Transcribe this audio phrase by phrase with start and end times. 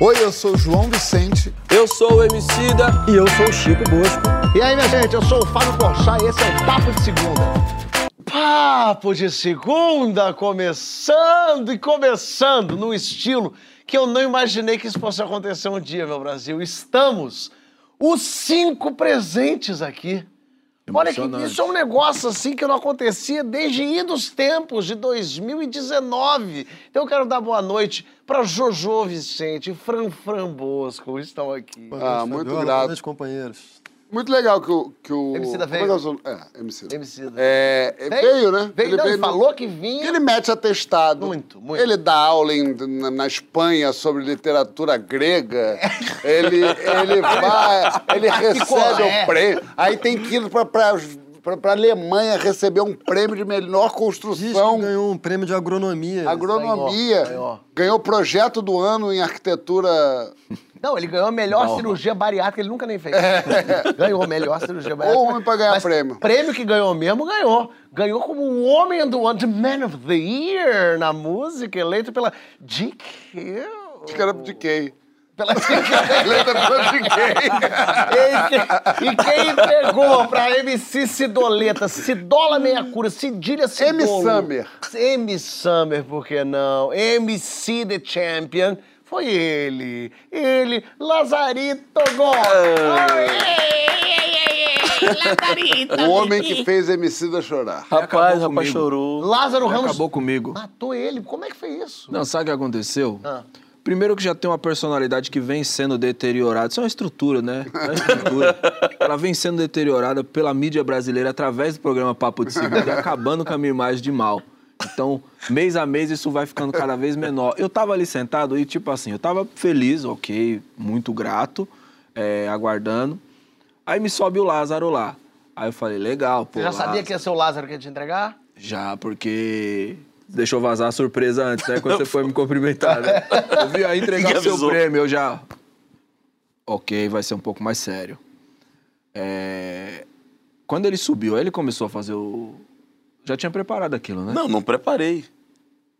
[0.00, 1.52] Oi, eu sou o João Vicente.
[1.68, 2.86] Eu sou o Emicida.
[3.08, 4.22] E eu sou o Chico Bosco.
[4.56, 7.02] E aí, minha gente, eu sou o Fábio Porchat e esse é o Papo de
[7.02, 7.42] Segunda.
[8.24, 13.54] Papo de Segunda começando e começando no estilo
[13.88, 16.62] que eu não imaginei que isso fosse acontecer um dia, meu Brasil.
[16.62, 17.50] Estamos
[17.98, 20.24] os cinco presentes aqui.
[20.92, 26.66] Olha que isso é um negócio assim que não acontecia desde idos tempos de 2019.
[26.90, 31.88] Então eu quero dar boa noite para Jojo Vicente e Fran Fran Bosco, estão aqui.
[32.00, 32.66] Ah, muito grato.
[32.66, 33.77] Boa noite, companheiros.
[34.10, 34.92] Muito legal que o.
[35.02, 35.84] Que o como é veio.
[35.84, 36.94] que é o seu- É, Emicida.
[36.94, 37.32] Emicida.
[37.36, 38.72] É, é, veio, né?
[38.74, 40.06] Veio, não, ele no- falou que vinha.
[40.08, 41.26] Ele mete atestado.
[41.26, 41.82] Muito, muito.
[41.82, 45.78] Ele dá aula em- na, na Espanha sobre literatura grega.
[46.24, 49.22] ele, ele vai, ele recebe é.
[49.22, 49.62] o prêmio.
[49.76, 50.98] Aí tem que ir pra, pra,
[51.42, 54.78] pra, pra Alemanha receber um prêmio de melhor Diz que construção.
[54.80, 56.28] ganhou um prêmio de agronomia.
[56.30, 57.24] Agronomia.
[57.24, 59.88] Ganhou, Ganhou projeto do ano em arquitetura.
[60.82, 63.14] Não, ele ganhou a melhor cirurgia bariátrica, ele nunca nem fez.
[63.96, 65.28] ganhou a melhor cirurgia bariátrica.
[65.28, 66.16] Homem pra ganhar Mas prêmio.
[66.16, 67.72] Prêmio que ganhou mesmo, ganhou.
[67.92, 72.32] Ganhou como o homem do ano, the man of the year na música, eleito pela
[72.60, 73.66] GQ.
[74.04, 74.92] Acho que era quem?
[75.38, 75.52] Pela.
[76.24, 77.06] Eleita pela GK.
[79.04, 84.00] e quem entregou pra MC Cidoleta, Cidola Meia Cura, Cidilha Cidolo.
[84.00, 84.06] M.
[84.06, 84.66] Summer.
[84.94, 85.38] M.
[85.38, 86.92] Summer, por que não?
[86.92, 88.76] MC The Champion.
[89.08, 90.12] Foi ele.
[90.30, 92.48] Ele, Lazarito Gomes.
[96.06, 97.86] O homem que fez Emicida chorar.
[97.90, 98.72] Rapaz, rapaz comigo.
[98.72, 99.20] chorou.
[99.20, 100.52] Lázaro Ramos Acabou comigo.
[100.52, 101.20] matou ele.
[101.22, 102.12] Como é que foi isso?
[102.12, 103.20] Não, sabe o que aconteceu?
[103.24, 103.42] Ah.
[103.82, 106.68] Primeiro que já tem uma personalidade que vem sendo deteriorada.
[106.68, 107.64] Isso é uma estrutura, né?
[107.72, 108.58] É uma estrutura.
[109.00, 113.44] Ela vem sendo deteriorada pela mídia brasileira através do programa Papo de Segunda e acabando
[113.46, 114.42] com a minha imagem de mal.
[114.84, 117.54] Então, mês a mês, isso vai ficando cada vez menor.
[117.58, 121.68] Eu tava ali sentado e, tipo assim, eu tava feliz, ok, muito grato,
[122.14, 123.18] é, aguardando.
[123.84, 125.16] Aí me sobe o Lázaro lá.
[125.56, 126.60] Aí eu falei, legal, pô.
[126.60, 127.06] Você já sabia Lázaro.
[127.06, 128.38] que ia ser o Lázaro que ia te entregar?
[128.56, 129.96] Já, porque
[130.28, 131.80] deixou vazar a surpresa antes, né?
[131.80, 133.24] Quando você foi me cumprimentar, né?
[133.62, 135.40] Eu vi aí entregar o seu prêmio, eu já...
[136.66, 138.18] Ok, vai ser um pouco mais sério.
[139.14, 140.04] É,
[140.66, 142.54] Quando ele subiu, aí ele começou a fazer o...
[143.28, 144.32] Já tinha preparado aquilo, né?
[144.32, 145.22] Não, não preparei.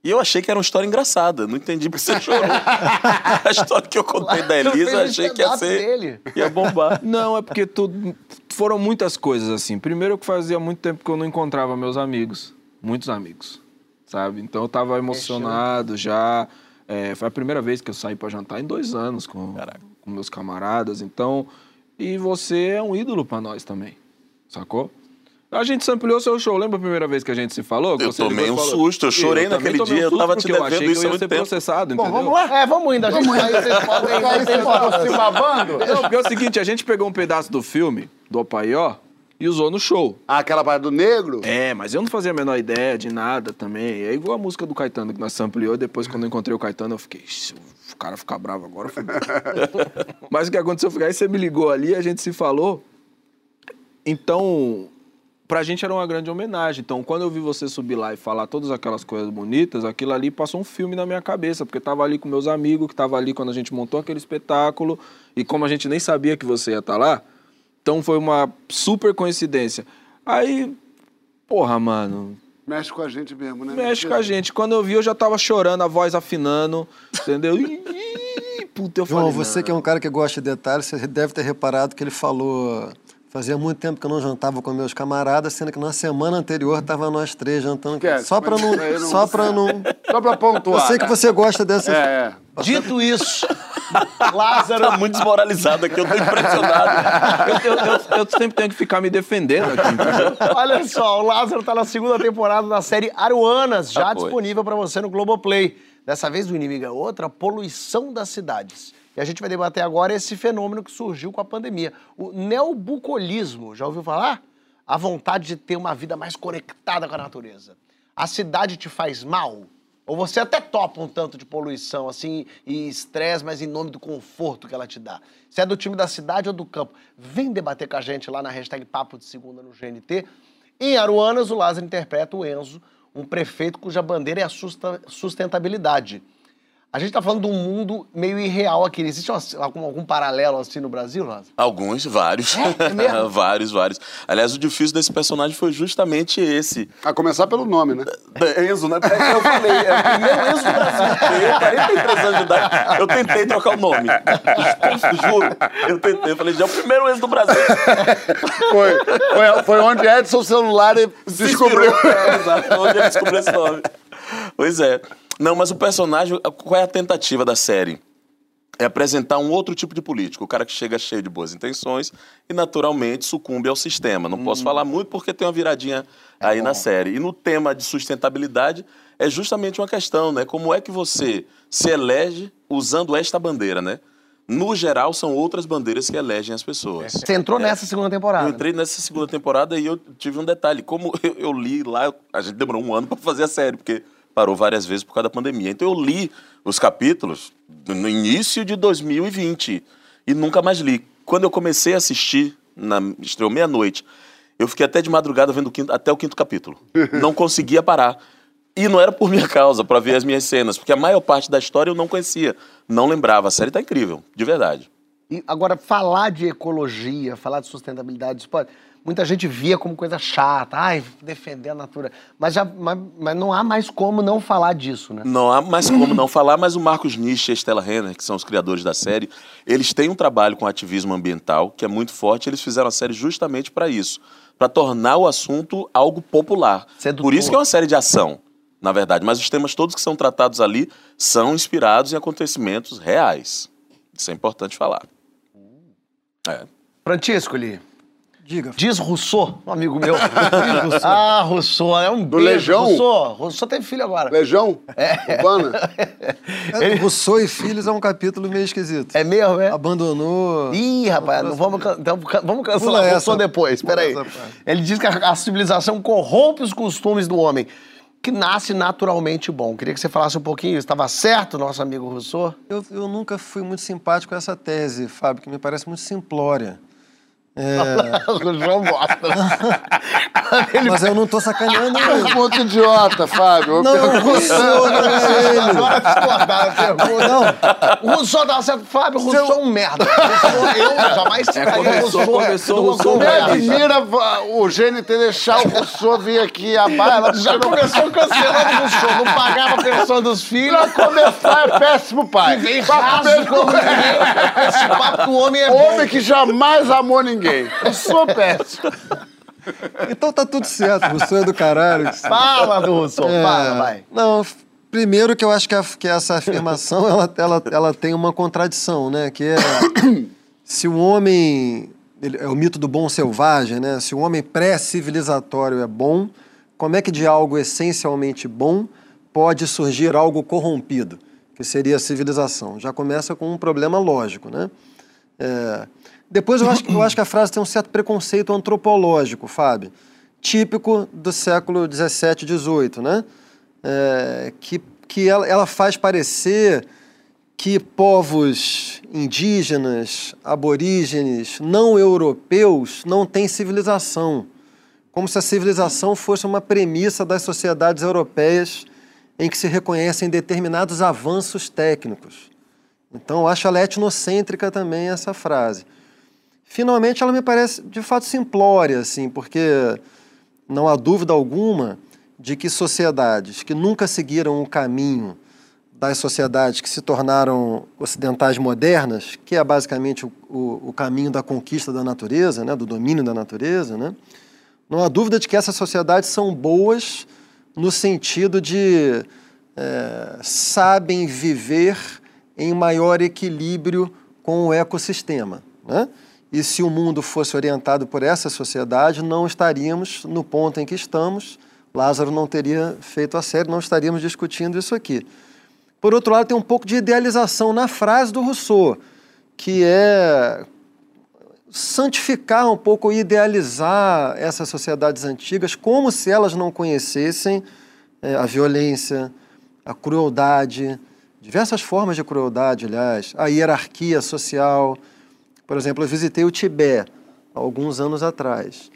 [0.03, 1.47] E eu achei que era uma história engraçada.
[1.47, 2.41] Não entendi porque você chorou.
[3.44, 5.78] a história que eu contei da Elisa, eu achei que ia ser.
[5.78, 6.21] dele.
[6.34, 7.00] Ia bombar.
[7.05, 8.17] Não, é porque tudo...
[8.49, 9.78] foram muitas coisas, assim.
[9.78, 12.55] Primeiro que fazia muito tempo que eu não encontrava meus amigos.
[12.81, 13.61] Muitos amigos,
[14.06, 14.41] sabe?
[14.41, 16.49] Então eu tava emocionado já.
[16.87, 19.55] É, foi a primeira vez que eu saí pra jantar em dois anos com,
[20.00, 21.03] com meus camaradas.
[21.03, 21.47] Então,
[21.99, 23.99] e você é um ídolo pra nós também,
[24.49, 24.91] sacou?
[25.51, 26.59] A gente sampleou seu show.
[26.59, 27.97] Lembra a primeira vez que a gente se falou?
[27.97, 30.19] Que Eu você tomei um falou- susto, eu chorei também naquele tomei um dia, eu
[30.19, 31.35] tava te porque eu devendo achei que isso eu ia ser tempo.
[31.41, 32.23] processado, Bom, entendeu?
[32.23, 32.59] vamos lá?
[32.61, 33.07] É, vamos indo.
[33.07, 35.79] A gente aí vocês podem aí se, se babando.
[35.87, 38.97] Não, porque é o seguinte, a gente pegou um pedaço do filme, do Opaió,
[39.41, 40.19] e usou no show.
[40.29, 41.41] Ah, aquela parte do negro?
[41.45, 44.03] É, mas eu não fazia a menor ideia de nada também.
[44.03, 45.77] É igual a música do Caetano que nós ampliou.
[45.79, 47.55] Depois, quando eu encontrei o Caetano, eu fiquei, "Ixi,
[47.93, 48.89] o cara ficar bravo agora.
[48.91, 49.03] Foi...
[50.29, 52.83] mas o que aconteceu foi que aí você me ligou ali, a gente se falou.
[54.05, 54.89] Então,
[55.49, 56.83] pra gente era uma grande homenagem.
[56.83, 60.31] Então, quando eu vi você subir lá e falar todas aquelas coisas bonitas, aquilo ali
[60.31, 63.17] passou um filme na minha cabeça, porque eu tava ali com meus amigos, que tava
[63.17, 64.99] ali quando a gente montou aquele espetáculo,
[65.35, 67.23] e como a gente nem sabia que você ia estar lá,
[67.81, 69.87] então foi uma super coincidência.
[70.25, 70.77] Aí,
[71.49, 72.37] porra, mano,
[72.67, 73.73] Mexe com a gente mesmo, né?
[73.73, 74.53] mexe com a gente.
[74.53, 76.87] Quando eu vi, eu já tava chorando, a voz afinando,
[77.23, 77.57] entendeu?
[77.59, 77.83] Ih,
[78.75, 79.65] Puta, eu João, falei, você não.
[79.65, 82.93] que é um cara que gosta de detalhes, você deve ter reparado que ele falou.
[83.31, 86.81] Fazia muito tempo que eu não jantava com meus camaradas, sendo que na semana anterior
[86.81, 87.99] tava nós três jantando.
[88.00, 88.72] Que é, Só pra não.
[88.75, 89.66] não- Só pra não.
[90.11, 90.87] Só pra Eu pontuar.
[90.87, 91.94] sei que você gosta dessas.
[91.94, 92.62] É, é.
[92.62, 93.47] Dito isso,
[94.34, 97.49] Lázaro Tá muito desmoralizado aqui, eu tô impressionado.
[97.65, 100.55] Eu, eu- eu- eu sempre tenho que ficar me defendendo aqui?
[100.56, 104.75] Olha só, o Lázaro tá na segunda temporada da série Aruanas, já Ah, disponível pra
[104.75, 105.77] você no Globoplay.
[106.05, 108.93] Dessa vez o inimigo é outra, a poluição das cidades.
[109.19, 113.75] E a gente vai debater agora esse fenômeno que surgiu com a pandemia, o neobucolismo.
[113.75, 114.41] Já ouviu falar?
[114.87, 117.76] A vontade de ter uma vida mais conectada com a natureza.
[118.15, 119.65] A cidade te faz mal?
[120.06, 123.99] Ou você até topa um tanto de poluição, assim, e estresse, mas em nome do
[123.99, 125.20] conforto que ela te dá.
[125.50, 128.41] Se é do time da cidade ou do campo, vem debater com a gente lá
[128.41, 130.29] na hashtag Papo de Segunda no GNT.
[130.79, 132.81] Em Aruanas, o Lázaro interpreta o Enzo,
[133.12, 134.49] um prefeito cuja bandeira é a
[135.09, 136.23] sustentabilidade.
[136.90, 139.02] A gente tá falando de um mundo meio irreal aqui.
[139.02, 141.49] Existe uma- algum, algum paralelo assim no Brasil, Lázaro?
[141.55, 142.56] Alguns, vários.
[142.79, 143.29] É mesmo?
[143.29, 144.00] vários, vários.
[144.26, 146.88] Aliás, o difícil desse personagem foi justamente esse.
[147.05, 148.05] A começar pelo nome, né?
[148.70, 148.96] Enzo, né?
[149.02, 151.06] É, Eu falei, é o primeiro Enzo do Brasil.
[151.46, 154.08] Eu, 43 anos de idade, eu tentei trocar o nome.
[155.31, 155.56] Juro.
[155.88, 156.32] Eu tentei.
[156.32, 157.55] Eu falei, já é o primeiro Enzo do Brasil.
[158.70, 158.99] Foi,
[159.34, 160.94] foi, foi onde Edson celular
[161.26, 161.93] descobriu.
[161.93, 162.75] É, exato.
[162.81, 163.82] Onde ele descobriu esse nome.
[164.58, 165.00] Pois é.
[165.38, 168.00] Não, mas o personagem, qual é a tentativa da série?
[168.76, 172.12] É apresentar um outro tipo de político, o cara que chega cheio de boas intenções
[172.49, 174.28] e naturalmente sucumbe ao sistema.
[174.28, 176.05] Não posso falar muito porque tem uma viradinha
[176.40, 177.14] aí na série.
[177.14, 178.84] E no tema de sustentabilidade
[179.16, 180.44] é justamente uma questão, né?
[180.44, 184.00] Como é que você se elege usando esta bandeira, né?
[184.49, 187.12] No geral, são outras bandeiras que elegem as pessoas.
[187.12, 188.49] Você entrou nessa segunda temporada.
[188.49, 190.82] Eu entrei nessa segunda temporada e eu tive um detalhe.
[190.82, 194.02] Como eu, eu li lá, a gente demorou um ano para fazer a série, porque
[194.38, 195.69] parou várias vezes por causa da pandemia.
[195.70, 196.31] Então eu li
[196.64, 197.52] os capítulos
[197.88, 199.82] no início de 2020
[200.29, 201.05] e nunca mais li.
[201.25, 204.05] Quando eu comecei a assistir, na, estreou meia-noite,
[204.56, 206.79] eu fiquei até de madrugada vendo o quinto- até o quinto capítulo.
[207.20, 208.17] Não conseguia parar.
[208.76, 211.50] E não era por minha causa, para ver as minhas cenas, porque a maior parte
[211.50, 212.55] da história eu não conhecia,
[212.88, 213.49] não lembrava.
[213.49, 214.88] A série tá incrível, de verdade.
[215.29, 218.69] E agora, falar de ecologia, falar de sustentabilidade, isso pode-
[219.08, 222.12] muita gente via como coisa chata, ai, defender a natureza.
[222.38, 225.22] Mas, já, mas, mas não há mais como não falar disso, né?
[225.25, 228.22] Não há mais como não falar, mas o Marcos Nietzsche e a Stella Renner, que
[228.22, 229.31] são os criadores da série,
[229.66, 232.50] eles têm um trabalho com ativismo ambiental que é muito forte.
[232.50, 234.20] Eles fizeram a série justamente para isso,
[234.58, 236.87] para tornar o assunto algo popular.
[236.99, 237.22] Sedutor.
[237.22, 238.40] Por isso que é uma série de ação,
[238.78, 239.25] na verdade.
[239.25, 243.70] Mas os temas todos que são tratados ali são inspirados em acontecimentos reais.
[244.12, 245.00] Isso é importante falar.
[246.46, 246.66] É.
[247.02, 247.81] Francisco, ali,
[248.49, 248.73] Diga.
[248.75, 250.15] diz Rousseau, um amigo meu.
[251.05, 252.49] ah, Rousseau, é um Do beijo.
[252.50, 252.85] Legião?
[252.87, 254.31] Rousseau, Rousseau teve filho agora.
[254.31, 254.79] Legião?
[255.29, 255.73] Urbana?
[256.81, 259.15] É, Rousseau e Filhos é um capítulo meio esquisito.
[259.15, 259.71] É mesmo, é?
[259.71, 260.73] Abandonou.
[260.73, 263.12] Ih, rapaz, não vamos, can- então, vamos cancelar Pula.
[263.12, 264.15] Rousseau depois, Pula peraí.
[264.67, 267.67] Ele diz que a, a civilização corrompe os costumes do homem,
[268.23, 269.77] que nasce naturalmente bom.
[269.77, 272.55] Queria que você falasse um pouquinho, estava certo, nosso amigo Rousseau?
[272.67, 276.81] Eu, eu nunca fui muito simpático a essa tese, Fábio, que me parece muito simplória.
[277.58, 279.19] É, o João gosta.
[280.72, 282.34] Ele mas eu não tô sacaneando ele.
[282.34, 283.82] Muito idiota, Fábio.
[283.82, 285.58] Não, o Rousseau não é ele.
[285.60, 287.28] Agora discordar da pergunta.
[287.28, 288.84] Não, O Rousseau tava certo.
[288.87, 290.06] Fábio, o Rousseau é um merda.
[290.06, 292.26] Rousseau, eu jamais citaria começou- Rousseau.
[292.26, 293.52] começou numa Rousseau Me conversa.
[293.52, 294.00] admira
[294.49, 297.34] o GNT deixar o Rousseau vir aqui a baila.
[297.34, 299.25] Já começou cancelando o Rousseau.
[299.25, 300.81] Não pagava a pensão dos filhos.
[300.93, 302.55] Pra começar, é péssimo pai.
[302.55, 304.66] E vem raso como ninguém.
[304.69, 305.70] Esse papo do homem é.
[305.70, 307.48] Homem que jamais amou ninguém.
[307.85, 308.91] Eu sou péssimo.
[310.11, 311.05] então tá tudo certo.
[311.09, 312.12] Rousseau é do caralho.
[312.15, 314.05] Fala do Rousseau, É, fala, vai.
[314.11, 314.45] Não,
[314.91, 319.11] primeiro que eu acho que, a- que essa afirmação ela, ela, ela tem uma contradição,
[319.11, 319.31] né?
[319.31, 319.56] Que é
[320.65, 321.91] se o homem
[322.23, 324.01] ele- é o mito do bom selvagem, né?
[324.01, 326.29] Se o homem pré-civilizatório é bom,
[326.77, 328.87] como é que de algo essencialmente bom
[329.33, 331.19] pode surgir algo corrompido,
[331.55, 332.79] que seria a civilização?
[332.81, 334.71] Já começa com um problema lógico, né?
[335.39, 335.87] É,
[336.31, 339.91] Depois eu acho, que- eu acho que a frase tem um certo preconceito antropológico, Fábio,
[340.41, 343.25] típico do século XVII, XVIII, né?
[343.83, 346.87] É, que que ela, ela faz parecer
[347.57, 354.47] que povos indígenas, aborígenes, não europeus não têm civilização,
[355.11, 358.85] como se a civilização fosse uma premissa das sociedades europeias
[359.39, 362.51] em que se reconhecem determinados avanços técnicos.
[363.13, 365.87] Então, acho ela etnocêntrica também, essa frase.
[366.69, 369.98] Finalmente, ela me parece de fato simplória, assim, porque
[370.69, 371.98] não há dúvida alguma
[372.39, 375.37] de que sociedades que nunca seguiram o caminho
[375.93, 381.43] das sociedades que se tornaram ocidentais modernas, que é basicamente o, o, o caminho da
[381.43, 384.15] conquista da natureza, né, do domínio da natureza, né,
[384.89, 387.27] não há dúvida de que essas sociedades são boas
[387.75, 389.25] no sentido de
[389.77, 391.96] eh, sabem viver
[392.56, 395.63] em maior equilíbrio com o ecossistema.
[395.87, 396.08] Né?
[396.50, 400.94] E se o mundo fosse orientado por essa sociedade, não estaríamos no ponto em que
[400.94, 401.58] estamos.
[401.94, 405.26] Lázaro não teria feito a série, não estaríamos discutindo isso aqui.
[406.00, 408.96] Por outro lado, tem um pouco de idealização na frase do Rousseau,
[409.56, 410.64] que é
[411.70, 417.62] santificar um pouco, idealizar essas sociedades antigas, como se elas não conhecessem
[418.22, 419.32] eh, a violência,
[419.84, 420.98] a crueldade,
[421.40, 424.96] diversas formas de crueldade, aliás, a hierarquia social.
[425.69, 427.13] Por exemplo, eu visitei o Tibete
[427.55, 428.91] alguns anos atrás.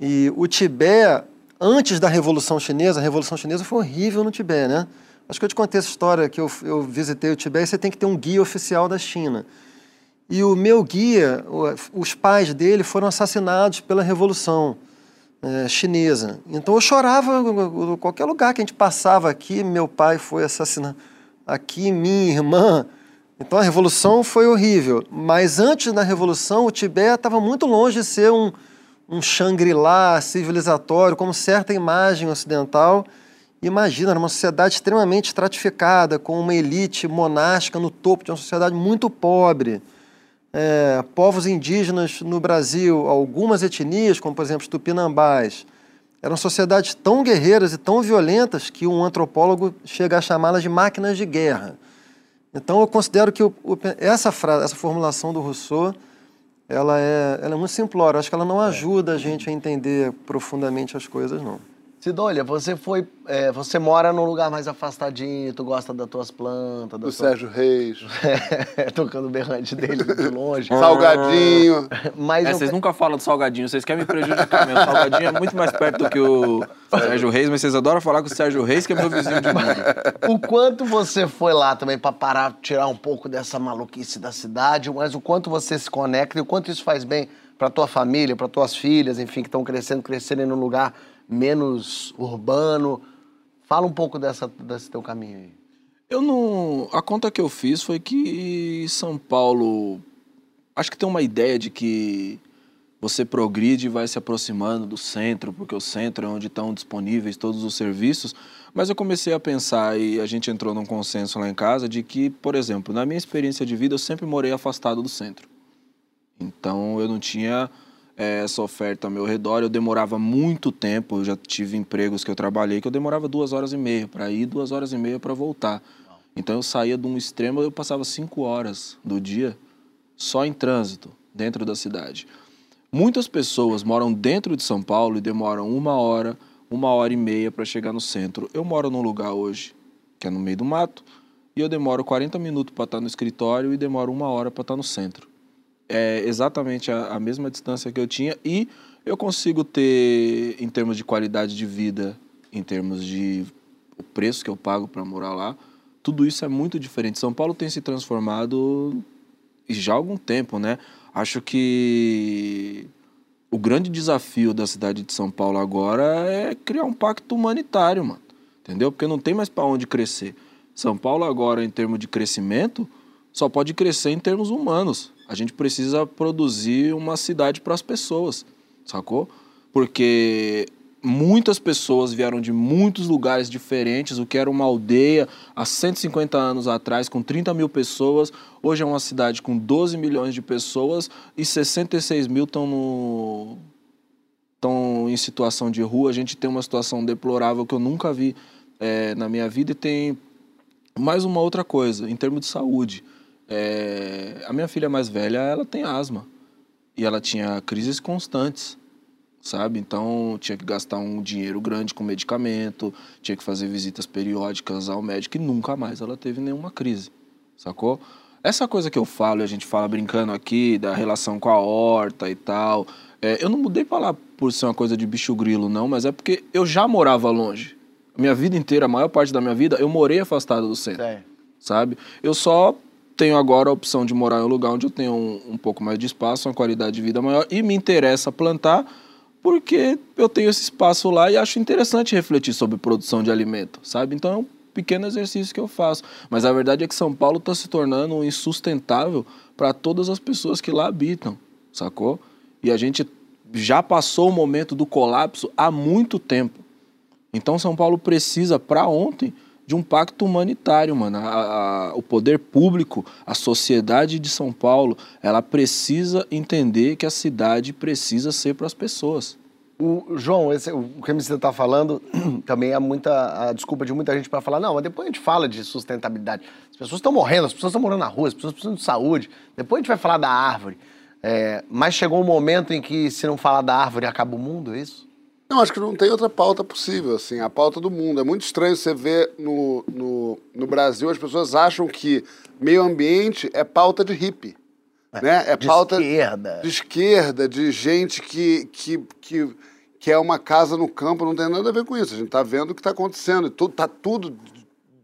[0.00, 1.24] E o Tibete,
[1.60, 4.86] antes da Revolução Chinesa, a Revolução Chinesa foi horrível no Tibete, né?
[5.28, 7.78] Acho que eu te contei essa história que eu, eu visitei o Tibete e você
[7.78, 9.44] tem que ter um guia oficial da China.
[10.30, 11.44] E o meu guia,
[11.92, 14.76] os pais dele foram assassinados pela Revolução
[15.42, 16.38] eh, Chinesa.
[16.46, 20.96] Então eu chorava em qualquer lugar que a gente passava aqui, meu pai foi assassinado.
[21.44, 22.86] Aqui, minha irmã.
[23.38, 25.04] Então a Revolução foi horrível.
[25.10, 28.52] Mas antes da Revolução, o Tibete estava muito longe de ser um,
[29.08, 33.04] um Shangri-La civilizatório, como certa imagem ocidental.
[33.60, 38.74] Imagina, era uma sociedade extremamente estratificada, com uma elite monástica no topo de uma sociedade
[38.74, 39.82] muito pobre.
[40.52, 45.66] É, povos indígenas no Brasil, algumas etnias, como por exemplo os tupinambás,
[46.22, 51.16] eram sociedades tão guerreiras e tão violentas que um antropólogo chega a chamá-las de máquinas
[51.16, 51.76] de guerra.
[52.54, 55.94] Então eu considero que o- o- essa frase, essa formulação do Rousseau,
[56.68, 58.16] ela é, ela é muito simplória.
[58.16, 61.58] Eu Acho que ela não ajuda a gente a entender profundamente as coisas, não.
[62.04, 63.06] Sidônia, você foi.
[63.26, 67.30] é, você mora num lugar mais afastadinho, tu gosta das tuas plantas, Do das tuas-
[67.30, 67.96] Sérgio Reis.
[68.94, 70.68] tocando o berrante dele de longe.
[70.78, 71.88] Salgadinho.
[72.14, 74.82] Mas É, eu- vocês nunca falam do salgadinho, vocês querem me prejudicar mesmo.
[74.82, 78.20] O salgadinho é muito mais perto do que o Sérgio Reis, mas vocês adoram falar
[78.20, 79.48] com o Sérgio Reis, que é meu vizinho de
[80.28, 84.90] o quanto você foi lá também pra parar, tirar um pouco dessa maluquice da cidade,
[84.92, 88.36] mas o quanto você se conecta e o quanto isso faz bem pra tua família,
[88.36, 90.92] pra tuas filhas, enfim, que estão crescendo, crescendo num lugar
[91.28, 93.00] menos urbano.
[93.62, 95.52] Fala um pouco dessa, desse teu caminho aí.
[96.08, 96.88] Eu não.
[96.92, 100.00] A conta que eu fiz foi que São Paulo.
[100.76, 102.38] Acho que tem uma ideia de que
[103.00, 107.36] você progride e vai se aproximando do centro, porque o centro é onde estão disponíveis
[107.36, 108.34] todos os serviços.
[108.72, 112.02] Mas eu comecei a pensar e a gente entrou num consenso lá em casa de
[112.02, 115.48] que, por exemplo, na minha experiência de vida, eu sempre morei afastado do centro.
[116.40, 117.70] Então eu não tinha
[118.16, 122.34] essa oferta ao meu redor, eu demorava muito tempo, eu já tive empregos que eu
[122.34, 125.34] trabalhei que eu demorava duas horas e meia para ir, duas horas e meia para
[125.34, 125.82] voltar.
[126.36, 129.56] Então eu saía de um extremo, eu passava cinco horas do dia
[130.16, 132.26] só em trânsito dentro da cidade.
[132.90, 136.38] Muitas pessoas moram dentro de São Paulo e demoram uma hora,
[136.70, 138.48] uma hora e meia para chegar no centro.
[138.54, 139.74] Eu moro num lugar hoje
[140.18, 141.04] que é no meio do mato
[141.56, 144.76] e eu demoro 40 minutos para estar no escritório e demoro uma hora para estar
[144.76, 145.33] no centro
[145.88, 148.68] é exatamente a, a mesma distância que eu tinha e
[149.04, 152.18] eu consigo ter, em termos de qualidade de vida,
[152.52, 153.44] em termos de
[153.98, 155.56] o preço que eu pago para morar lá,
[156.02, 157.18] tudo isso é muito diferente.
[157.18, 159.02] São Paulo tem se transformado
[159.68, 160.78] já há algum tempo, né?
[161.14, 162.86] Acho que
[163.50, 168.20] o grande desafio da cidade de São Paulo agora é criar um pacto humanitário, mano.
[168.60, 168.90] Entendeu?
[168.90, 170.34] Porque não tem mais para onde crescer.
[170.74, 172.88] São Paulo agora, em termos de crescimento,
[173.32, 175.12] só pode crescer em termos humanos.
[175.28, 178.44] A gente precisa produzir uma cidade para as pessoas,
[178.84, 179.28] sacou?
[179.72, 180.66] Porque
[181.04, 184.18] muitas pessoas vieram de muitos lugares diferentes.
[184.18, 188.86] O que era uma aldeia há 150 anos atrás, com 30 mil pessoas, hoje é
[188.86, 193.58] uma cidade com 12 milhões de pessoas e 66 mil estão no
[194.54, 196.08] estão em situação de rua.
[196.08, 198.34] A gente tem uma situação deplorável que eu nunca vi
[198.80, 200.16] eh, na minha vida e tem
[200.98, 203.04] mais uma outra coisa, em termos de saúde.
[203.48, 206.26] É, a minha filha mais velha, ela tem asma.
[206.96, 208.78] E ela tinha crises constantes,
[209.40, 209.78] sabe?
[209.78, 215.02] Então, tinha que gastar um dinheiro grande com medicamento, tinha que fazer visitas periódicas ao
[215.02, 217.10] médico e nunca mais ela teve nenhuma crise,
[217.56, 218.00] sacou?
[218.42, 221.58] Essa coisa que eu falo, e a gente fala brincando aqui, da relação com a
[221.58, 222.86] horta e tal,
[223.20, 226.04] é, eu não mudei pra lá por ser uma coisa de bicho grilo, não, mas
[226.04, 227.76] é porque eu já morava longe.
[228.16, 231.02] A minha vida inteira, a maior parte da minha vida, eu morei afastado do centro
[231.02, 231.22] É.
[231.58, 231.96] sabe?
[232.22, 232.76] Eu só
[233.16, 235.82] tenho agora a opção de morar em um lugar onde eu tenho um, um pouco
[235.82, 238.86] mais de espaço, uma qualidade de vida maior e me interessa plantar
[239.44, 244.16] porque eu tenho esse espaço lá e acho interessante refletir sobre produção de alimento, sabe?
[244.16, 246.02] Então é um pequeno exercício que eu faço.
[246.30, 250.62] Mas a verdade é que São Paulo está se tornando insustentável para todas as pessoas
[250.62, 251.36] que lá habitam,
[251.70, 252.18] sacou?
[252.62, 253.06] E a gente
[253.52, 256.60] já passou o momento do colapso há muito tempo.
[257.30, 259.30] Então São Paulo precisa, para ontem,
[259.66, 261.18] de um pacto humanitário, mano.
[261.18, 261.20] A-
[261.90, 267.72] a- o poder público, a sociedade de São Paulo, ela precisa entender que a cidade
[267.72, 269.38] precisa ser para as pessoas.
[269.80, 272.00] O João, esse- o que você está falando
[272.46, 275.18] também é muita a desculpa de muita gente para falar, não, mas depois a gente
[275.18, 276.42] fala de sustentabilidade.
[276.70, 279.28] As pessoas estão morrendo, as pessoas estão morando na rua, as pessoas precisam de saúde.
[279.56, 280.78] Depois a gente vai falar da árvore.
[281.22, 284.74] É, mas chegou um momento em que, se não falar da árvore, acaba o mundo,
[284.74, 285.08] é isso?
[285.54, 288.20] Não, acho que não tem outra pauta possível, assim, a pauta do mundo.
[288.20, 292.24] É muito estranho você ver no, no, no Brasil as pessoas acham que
[292.60, 294.56] meio ambiente é pauta de hippie.
[295.12, 295.44] Né?
[295.46, 296.60] É De pauta esquerda.
[296.60, 299.56] de esquerda, de gente que, que, que,
[300.00, 302.14] que é uma casa no campo, não tem nada a ver com isso.
[302.14, 303.46] A gente está vendo o que está acontecendo.
[303.46, 304.36] e tudo, tá tudo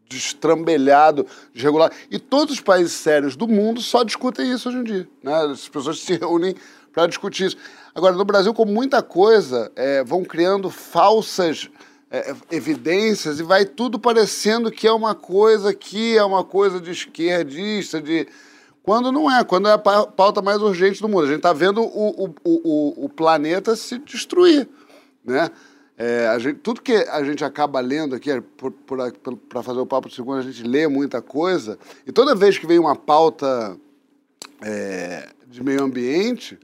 [0.09, 1.95] destrambelhado, desregulado.
[2.11, 5.09] E todos os países sérios do mundo só discutem isso hoje em dia.
[5.23, 5.33] Né?
[5.33, 6.57] As pessoas se reúnem
[6.92, 7.57] para discutir isso.
[7.94, 11.68] Agora, no Brasil, com muita coisa, é, vão criando falsas
[12.11, 16.90] é, evidências e vai tudo parecendo que é uma coisa que é uma coisa de
[16.90, 18.26] esquerdista, de.
[18.82, 21.25] Quando não é, quando é a pa- pauta mais urgente do mundo.
[21.25, 24.68] A gente está vendo o, o, o, o planeta se destruir.
[25.25, 25.50] Né?
[25.99, 28.30] É, gente, tudo que a gente acaba lendo aqui,
[29.50, 32.66] para fazer o papo de segunda, a gente lê muita coisa, e toda vez que
[32.66, 33.76] vem uma pauta
[34.62, 36.59] é, de meio ambiente,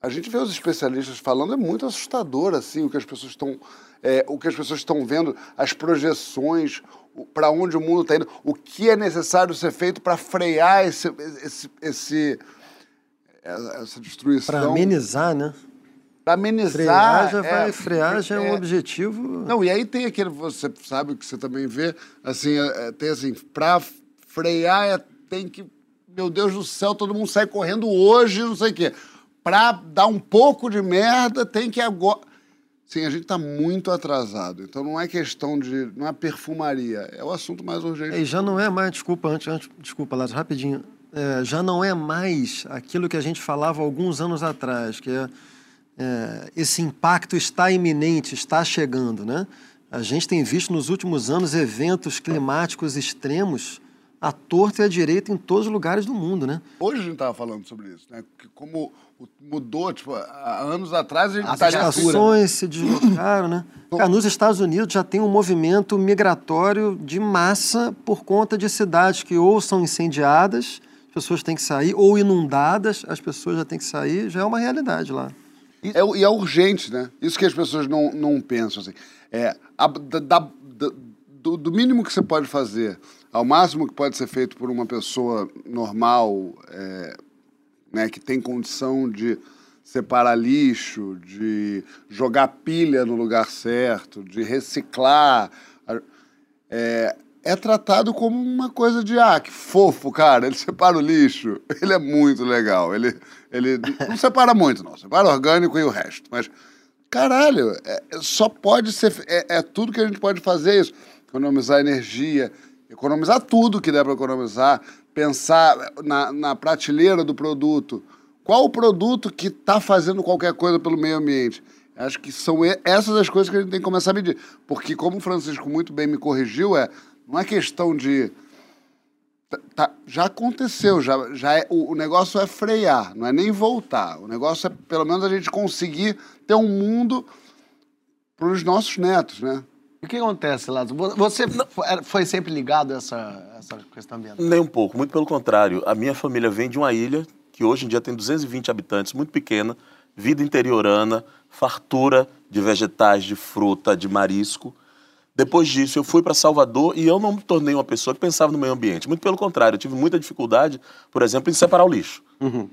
[0.00, 3.58] a gente vê os especialistas falando, é muito assustador assim, o que as pessoas estão
[4.02, 6.82] é, o que as pessoas estão vendo, as projeções,
[7.34, 11.12] para onde o mundo está indo, o que é necessário ser feito para frear esse,
[11.42, 12.38] esse, esse,
[13.42, 14.54] essa destruição.
[14.54, 15.52] Para amenizar, né?
[16.24, 16.72] Para amenizar.
[16.72, 18.54] Frear já, é, vai, frear já é um é.
[18.54, 19.22] objetivo.
[19.22, 23.08] Não, e aí tem aquele, você sabe que você também vê, assim, é, é, tem
[23.08, 23.80] assim, para
[24.26, 24.98] frear é,
[25.28, 25.64] tem que,
[26.08, 28.92] meu Deus do céu, todo mundo sai correndo hoje, não sei o quê.
[29.46, 32.18] Para dar um pouco de merda, tem que agora.
[32.84, 34.64] Sim, a gente está muito atrasado.
[34.64, 35.88] Então não é questão de.
[35.94, 37.08] Não é perfumaria.
[37.12, 38.16] É o assunto mais urgente.
[38.16, 40.82] E já não é mais, desculpa, antes, antes desculpa, Lázaro, rapidinho.
[41.12, 45.28] É, já não é mais aquilo que a gente falava alguns anos atrás, que é,
[45.96, 49.46] é, esse impacto está iminente, está chegando, né?
[49.88, 53.80] A gente tem visto nos últimos anos eventos climáticos extremos
[54.20, 56.60] à torta e à direita em todos os lugares do mundo, né?
[56.80, 58.24] Hoje a gente estava falando sobre isso, né?
[58.38, 58.92] Que como
[59.40, 63.64] mudou, tipo, há anos atrás a gente As assim, estações se deslocaram, né?
[63.90, 69.22] Cara, nos Estados Unidos já tem um movimento migratório de massa por conta de cidades
[69.22, 73.78] que ou são incendiadas, as pessoas têm que sair, ou inundadas, as pessoas já têm
[73.78, 75.30] que sair, já é uma realidade lá.
[75.82, 77.08] É, e é urgente, né?
[77.22, 78.82] Isso que as pessoas não, não pensam.
[78.82, 78.92] Assim.
[79.30, 80.48] É, a- da- da-
[81.42, 82.98] do, do mínimo que você pode fazer
[83.36, 87.16] ao máximo que pode ser feito por uma pessoa normal, é,
[87.92, 89.38] né, que tem condição de
[89.84, 95.50] separar lixo, de jogar pilha no lugar certo, de reciclar.
[96.70, 97.14] É,
[97.44, 101.92] é tratado como uma coisa de, ah, que fofo, cara, ele separa o lixo, ele
[101.92, 103.14] é muito legal, ele,
[103.52, 103.78] ele
[104.08, 106.50] não separa muito, não, separa orgânico e o resto, mas,
[107.10, 110.92] caralho, é- só pode ser, é, é tudo que a gente pode fazer isso,
[111.28, 112.50] economizar energia,
[112.88, 114.80] economizar tudo que der para economizar,
[115.12, 118.02] pensar na, na prateleira do produto,
[118.44, 121.62] qual o produto que está fazendo qualquer coisa pelo meio ambiente?
[121.96, 124.36] Acho que são essas as coisas que a gente tem que começar a medir.
[124.66, 126.88] Porque, como o Francisco muito bem me corrigiu, é,
[127.26, 128.30] não é questão de.
[129.48, 133.50] tá- tá- já aconteceu, já, já é, o, o negócio é frear, não é nem
[133.50, 134.20] voltar.
[134.20, 137.26] O negócio é, pelo menos, a gente conseguir ter um mundo
[138.36, 139.64] para os nossos netos, né?
[140.02, 140.94] O que acontece, Lázaro?
[140.94, 141.44] Vo- Você
[141.84, 144.44] era- foi sempre ligado a essa, essa questão ambiental?
[144.44, 145.82] Nem um pouco, muito pelo contrário.
[145.86, 149.32] A minha família vem de uma ilha que hoje em dia tem 220 habitantes, muito
[149.32, 149.76] pequena,
[150.14, 154.74] vida interiorana, fartura de vegetais, de fruta, de marisco.
[155.34, 158.52] Depois disso, eu fui para Salvador e eu não me tornei uma pessoa que pensava
[158.52, 159.08] no meio ambiente.
[159.08, 160.80] Muito pelo contrário, eu tive muita dificuldade,
[161.10, 162.22] por exemplo, em separar o lixo.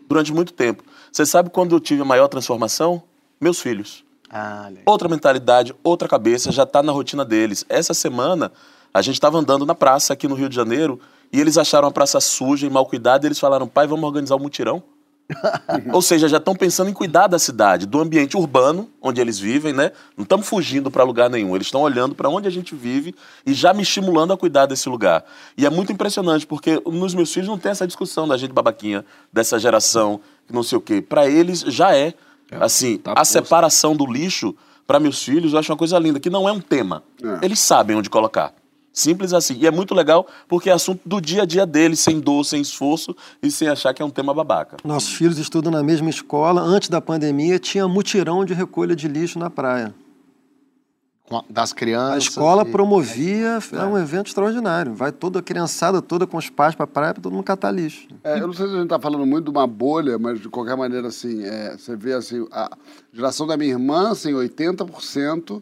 [0.07, 0.83] Durante muito tempo.
[1.11, 3.01] Você sabe quando eu tive a maior transformação?
[3.39, 4.03] Meus filhos.
[4.35, 4.71] Ah.
[4.83, 7.63] Outra mentalidade, outra cabeça, já está na rotina deles.
[7.69, 8.51] Essa semana,
[8.91, 10.99] a gente estava andando na praça aqui no Rio de Janeiro
[11.31, 14.35] e eles acharam a praça suja e mal cuidada e eles falaram, pai, vamos organizar
[14.35, 14.81] um mutirão?
[15.93, 19.71] Ou seja, já estão pensando em cuidar da cidade, do ambiente urbano onde eles vivem,
[19.71, 19.91] né?
[20.17, 21.55] Não estamos fugindo para lugar nenhum.
[21.55, 23.13] Eles estão olhando para onde a gente vive
[23.45, 25.23] e já me estimulando a cuidar desse lugar.
[25.55, 29.05] E é muito impressionante, porque nos meus filhos não tem essa discussão da gente babaquinha,
[29.31, 30.19] dessa geração,
[30.51, 31.01] não sei o quê.
[31.01, 32.15] Para eles já é.
[32.59, 36.29] Assim, tá a separação do lixo, para meus filhos, eu acho uma coisa linda, que
[36.29, 37.03] não é um tema.
[37.23, 37.45] É.
[37.45, 38.53] Eles sabem onde colocar.
[38.91, 39.57] Simples assim.
[39.59, 42.61] E é muito legal porque é assunto do dia a dia deles, sem dor, sem
[42.61, 44.77] esforço e sem achar que é um tema babaca.
[44.83, 46.61] Nossos filhos estudam na mesma escola.
[46.61, 49.95] Antes da pandemia, tinha mutirão de recolha de lixo na praia.
[51.37, 52.23] A- Das A crianças.
[52.23, 54.93] escola e- promovia, é um evento extraordinário.
[54.93, 58.07] Vai toda a criançada toda com os pais para a praia todo mundo catar lixo.
[58.23, 60.49] É, eu não sei se a gente está falando muito de uma bolha, mas de
[60.49, 62.69] qualquer maneira, assim, é, você vê assim, a
[63.11, 65.61] geração da minha irmã, assim, 80%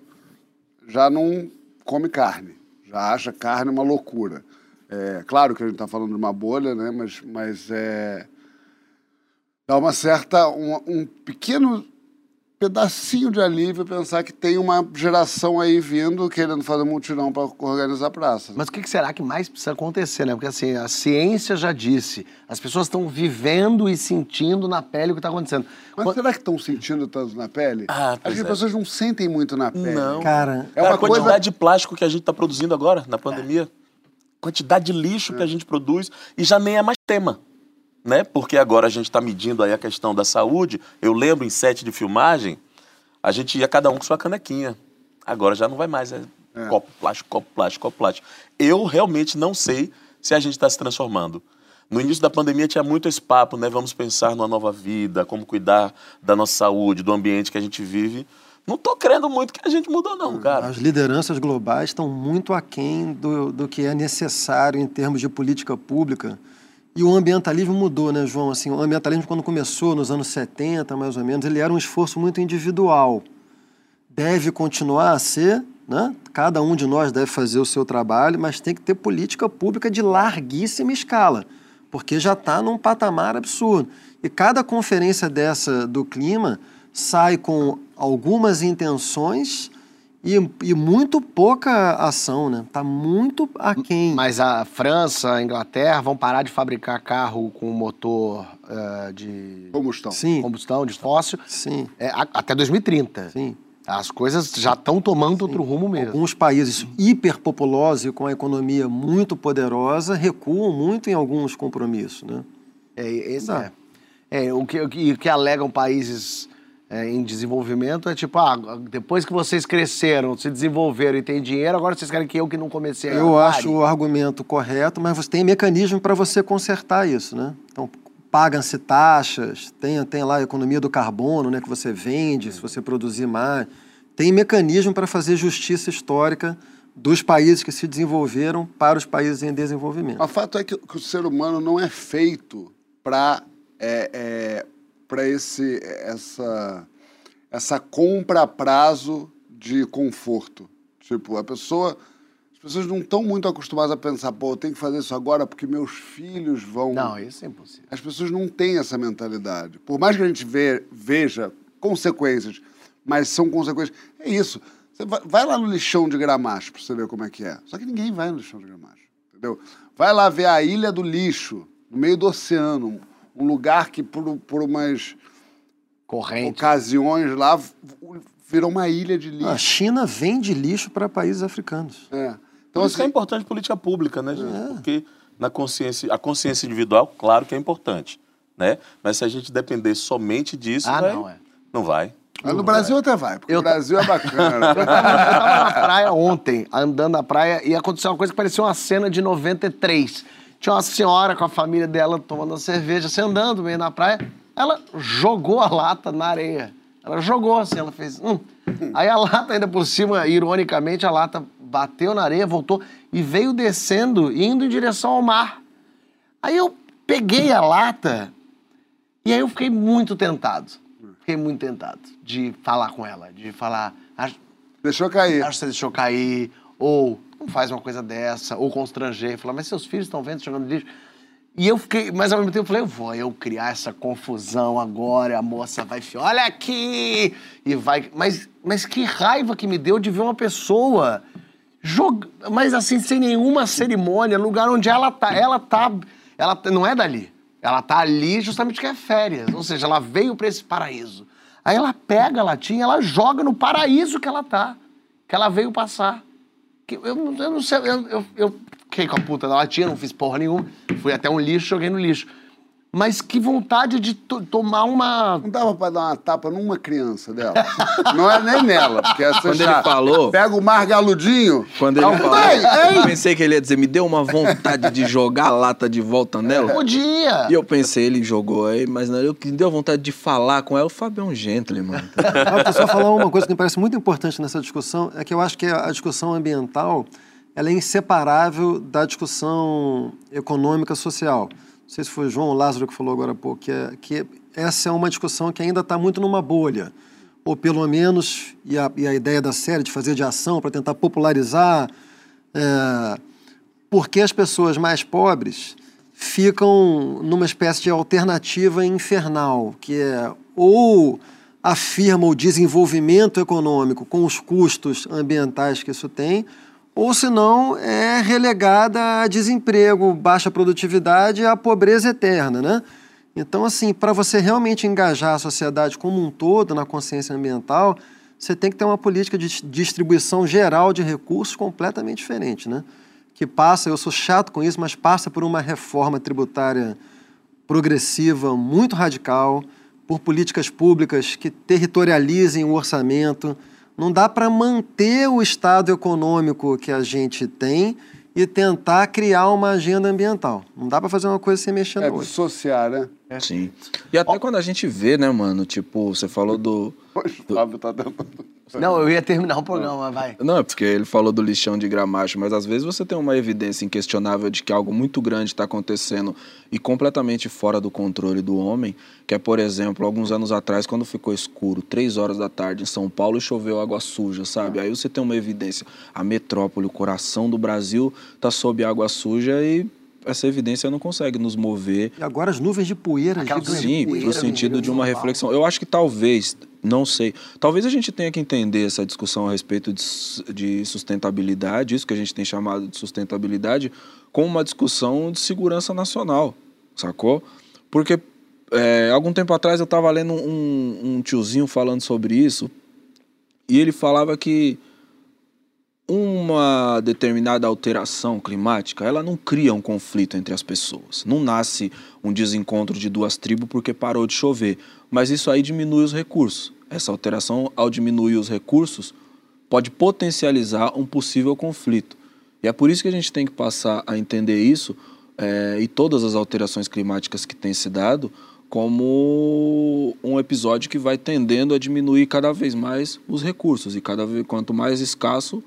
[0.88, 1.50] já não
[1.86, 2.56] come carne.
[2.86, 4.44] Já acha carne uma loucura.
[4.90, 6.92] É, claro que a gente está falando de uma bolha, né?
[6.92, 8.28] Mas, mas é,
[9.68, 11.86] dá uma certa, um, um pequeno
[12.62, 18.06] pedacinho de alívio pensar que tem uma geração aí vindo querendo fazer mutirão para organizar
[18.06, 18.54] a praça.
[18.56, 20.34] Mas o que será que mais precisa acontecer, né?
[20.36, 25.16] Porque assim, a ciência já disse, as pessoas estão vivendo e sentindo na pele o
[25.16, 25.66] que está acontecendo.
[25.98, 27.86] Mas Quando- será que estão sentindo tanto na pele?
[27.88, 28.44] Ah, Acho que as é.
[28.44, 29.96] pessoas não sentem muito na pele.
[29.96, 30.22] Não.
[30.22, 31.40] Cara, É Cara, uma a quantidade coisa.
[31.40, 33.68] de plástico que a gente está produzindo agora, na pandemia.
[34.40, 37.40] quantidade de lixo que a gente produz e já nem é mais tema.
[38.04, 38.24] Né?
[38.24, 40.82] Porque agora a gente está medindo aí a questão da saúde.
[41.02, 42.58] Eu lembro em sete de filmagem,
[43.22, 44.76] a gente ia cada um com sua canequinha.
[45.26, 46.22] Agora já não vai mais, é,
[46.56, 46.66] É.
[46.68, 48.28] copo plástico, copo plástico, copo plástico.
[48.58, 51.42] Eu realmente não sei se a gente está se transformando.
[51.90, 53.70] No início da pandemia tinha muito esse papo, né?
[53.70, 57.84] Vamos pensar numa nova vida, como cuidar da nossa saúde, do ambiente que a gente
[57.84, 58.26] vive.
[58.66, 60.68] Não tô crendo muito que a gente mudou, não, cara.
[60.68, 65.76] As lideranças globais estão muito aquém do, do que é necessário em termos de política
[65.76, 66.40] pública.
[66.96, 68.52] E o ambientalismo mudou, né, João?
[68.52, 72.20] Assim, o ambientalismo, quando começou, nos anos 70, mais ou menos, ele era um esforço
[72.20, 73.24] muito individual.
[74.10, 76.14] Deve continuar a ser, né?
[76.34, 79.90] Cada um de nós deve fazer o seu trabalho, mas tem que ter política pública
[79.90, 81.46] de larguíssima escala,
[81.90, 83.88] porque já está num patamar absurdo.
[84.22, 86.60] E cada conferência dessa do clima
[86.92, 89.72] sai com algumas intenções
[90.24, 92.66] e, e muito pouca ação, né?
[92.72, 94.14] Tá muito aquém.
[94.14, 100.12] Mas a França, a Inglaterra vão parar de fabricar carro com motor eh, de Combustão.
[100.12, 103.30] Sim, combustão, de fóssil, sim, é, a- até 2030.
[103.30, 103.56] sim.
[103.88, 106.10] As coisas já estão tomando outro rumo mesmo.
[106.10, 112.44] Alguns países hiperpopulosos e com a economia muito poderosa recuam muito em alguns compromissos, né?
[112.96, 113.72] É, esse é.
[114.30, 116.48] É, o que, o que, o que alegam países
[116.92, 118.58] é, em desenvolvimento é tipo, ah,
[118.90, 122.58] depois que vocês cresceram, se desenvolveram e têm dinheiro, agora vocês querem que eu que
[122.58, 123.58] não comecei a Eu pare.
[123.58, 127.54] acho o argumento correto, mas você tem mecanismo para você consertar isso, né?
[127.72, 127.90] Então,
[128.30, 132.82] pagam-se taxas, tem, tem lá a economia do carbono, né, que você vende se você
[132.82, 133.68] produzir mais.
[134.14, 136.58] Tem mecanismo para fazer justiça histórica
[136.94, 140.22] dos países que se desenvolveram para os países em desenvolvimento.
[140.22, 142.70] O fato é que, que o ser humano não é feito
[143.02, 143.42] para
[143.80, 144.66] é, é,
[145.12, 146.88] para esse essa
[147.52, 150.70] essa compra a prazo de conforto.
[151.02, 151.98] Tipo, a pessoa
[152.54, 155.46] as pessoas não estão muito acostumadas a pensar, pô, eu tenho que fazer isso agora
[155.46, 156.94] porque meus filhos vão.
[156.94, 157.86] Não, isso é impossível.
[157.92, 159.80] As pessoas não têm essa mentalidade.
[159.80, 162.62] Por mais que a gente ve- veja consequências,
[163.04, 163.98] mas são consequências.
[164.18, 164.62] É isso.
[164.94, 167.58] Você vai, vai lá no lixão de Gramacho para você ver como é que é.
[167.66, 169.60] Só que ninguém vai no lixão de Gramacho, entendeu?
[169.98, 173.02] Vai lá ver a Ilha do Lixo, no meio do oceano,
[173.36, 175.16] um lugar que por, por umas
[176.08, 176.50] Corrente.
[176.58, 177.60] ocasiões lá
[178.50, 179.48] virou uma ilha de lixo.
[179.48, 182.08] A China vende lixo para países africanos.
[182.12, 182.36] É.
[182.70, 184.74] Então, isso é assim, importante política pública, né, gente?
[184.74, 185.06] Porque
[185.40, 188.20] na consciência, a consciência individual, claro que é importante,
[188.58, 188.78] né?
[189.04, 191.36] Mas se a gente depender somente disso, Ah, vai- não, é.
[191.74, 192.14] não vai.
[192.44, 194.68] mas no Brasil até vai, porque Eu o Brasil é bacana.
[194.80, 198.74] Eu tava na praia ontem, andando na praia, e aconteceu uma coisa que parecia uma
[198.74, 200.26] cena de 93.
[200.62, 204.32] Tinha uma senhora com a família dela tomando uma cerveja, assim, andando meio na praia.
[204.56, 206.74] Ela jogou a lata na areia.
[207.04, 208.22] Ela jogou assim, ela fez.
[208.24, 208.40] Hum.
[208.94, 212.80] Aí a lata, ainda por cima, ironicamente, a lata bateu na areia, voltou
[213.12, 215.62] e veio descendo, indo em direção ao mar.
[216.44, 218.32] Aí eu peguei a lata
[219.26, 220.72] e aí eu fiquei muito tentado.
[221.22, 223.96] Fiquei muito tentado de falar com ela, de falar.
[224.16, 224.40] "Acho-
[224.84, 225.42] Deixou cair.
[225.42, 229.68] Acho que você deixou cair, ou não faz uma coisa dessa, ou constranger, falar, mas
[229.68, 230.86] seus filhos estão vendo jogando lixo.
[231.58, 234.80] E eu fiquei, mas ao mesmo tempo eu falei, eu vou eu criar essa confusão
[234.80, 238.10] agora, a moça vai, olha aqui, e vai.
[238.16, 241.22] Mas, mas que raiva que me deu de ver uma pessoa
[241.82, 242.26] jog...
[242.50, 245.34] mas assim, sem nenhuma cerimônia, lugar onde ela tá.
[245.34, 245.92] Ela tá.
[246.38, 247.34] Ela tá- não é dali.
[247.62, 249.54] Ela tá ali justamente que é férias.
[249.54, 251.28] Ou seja, ela veio para esse paraíso.
[251.66, 254.78] Aí ela pega a latinha ela joga no paraíso que ela tá.
[255.28, 256.24] Que ela veio passar.
[256.96, 260.12] Eu, eu não sei, eu, eu, eu fiquei com a puta da latinha, não fiz
[260.12, 260.66] porra nenhuma.
[261.02, 262.28] Fui até um lixo, joguei no lixo.
[262.94, 265.38] Mas que vontade de to- tomar uma.
[265.38, 267.54] Não dava pra dar uma tapa numa criança dela.
[268.14, 271.66] Não é nem nela, porque essa Quando já ele falou- Pega o margaludinho.
[271.80, 274.90] Quando ele Não, falou, ei, eu pensei que ele ia dizer, me deu uma vontade
[274.92, 276.74] de jogar a lata de volta nela.
[276.74, 277.48] Podia!
[277.50, 280.78] E eu pensei, ele jogou aí, mas não, eu que deu vontade de falar com
[280.78, 282.04] ela, o Fábio é um gentleman.
[282.18, 285.34] Ah, eu só falar uma coisa que me parece muito importante nessa discussão, é que
[285.34, 287.06] eu acho que a discussão ambiental
[287.56, 291.48] ela é inseparável da discussão econômica social.
[291.92, 294.26] Não sei se foi João ou Lázaro que falou agora há pouco, que, é, que
[294.56, 296.90] essa é uma discussão que ainda está muito numa bolha.
[297.44, 300.72] Ou pelo menos, e a, e a ideia da série de fazer de ação para
[300.72, 301.90] tentar popularizar,
[302.54, 303.20] é,
[303.90, 305.76] porque as pessoas mais pobres
[306.14, 311.20] ficam numa espécie de alternativa infernal, que é ou
[311.62, 316.46] afirma o desenvolvimento econômico com os custos ambientais que isso tem,
[316.94, 322.82] ou senão é relegada a desemprego, baixa produtividade e a pobreza eterna, né?
[323.36, 327.98] Então, assim, para você realmente engajar a sociedade como um todo na consciência ambiental,
[328.38, 332.84] você tem que ter uma política de distribuição geral de recursos completamente diferente, né?
[333.42, 336.96] que passa, eu sou chato com isso, mas passa por uma reforma tributária
[337.66, 339.64] progressiva muito radical,
[340.06, 343.58] por políticas públicas que territorializem o orçamento.
[344.02, 347.96] Não dá para manter o estado econômico que a gente tem
[348.36, 350.66] e tentar criar uma agenda ambiental.
[350.76, 352.28] Não dá para fazer uma coisa sem mexer É no outro.
[352.28, 353.08] dissociar, né?
[353.40, 353.70] Sim.
[354.12, 355.68] E até quando a gente vê, né, mano?
[355.68, 356.92] Tipo, você falou do.
[357.14, 358.44] Hoje o Fábio tá tentando.
[358.80, 360.36] Não, eu ia terminar o programa, vai.
[360.40, 363.38] Não, é porque ele falou do lixão de gramacho, mas às vezes você tem uma
[363.38, 366.36] evidência inquestionável de que algo muito grande está acontecendo
[366.72, 368.96] e completamente fora do controle do homem,
[369.28, 372.86] que é, por exemplo, alguns anos atrás, quando ficou escuro, três horas da tarde em
[372.86, 374.80] São Paulo e choveu água suja, sabe?
[374.80, 375.86] Aí você tem uma evidência.
[376.14, 379.86] A metrópole, o coração do Brasil, tá sob água suja e
[380.26, 383.68] essa evidência não consegue nos mover E agora as nuvens de poeira Aquelas.
[383.68, 385.52] Sim, poeira, no sentido de uma reflexão.
[385.52, 389.52] Eu acho que talvez, não sei, talvez a gente tenha que entender essa discussão a
[389.52, 390.04] respeito de,
[390.54, 393.92] de sustentabilidade, isso que a gente tem chamado de sustentabilidade,
[394.32, 396.56] como uma discussão de segurança nacional,
[396.96, 397.44] sacou?
[397.90, 398.20] Porque
[398.72, 402.72] é, algum tempo atrás eu estava lendo um, um tiozinho falando sobre isso
[403.68, 404.80] e ele falava que
[406.14, 411.24] uma determinada alteração climática, ela não cria um conflito entre as pessoas.
[411.26, 411.90] Não nasce
[412.22, 414.78] um desencontro de duas tribos porque parou de chover.
[415.12, 416.72] Mas isso aí diminui os recursos.
[416.90, 419.14] Essa alteração, ao diminuir os recursos,
[419.70, 422.18] pode potencializar um possível conflito.
[422.64, 424.96] E é por isso que a gente tem que passar a entender isso
[425.38, 428.32] eh, e todas as alterações climáticas que têm se dado
[428.70, 434.26] como um episódio que vai tendendo a diminuir cada vez mais os recursos e cada
[434.26, 435.62] vez quanto mais escasso,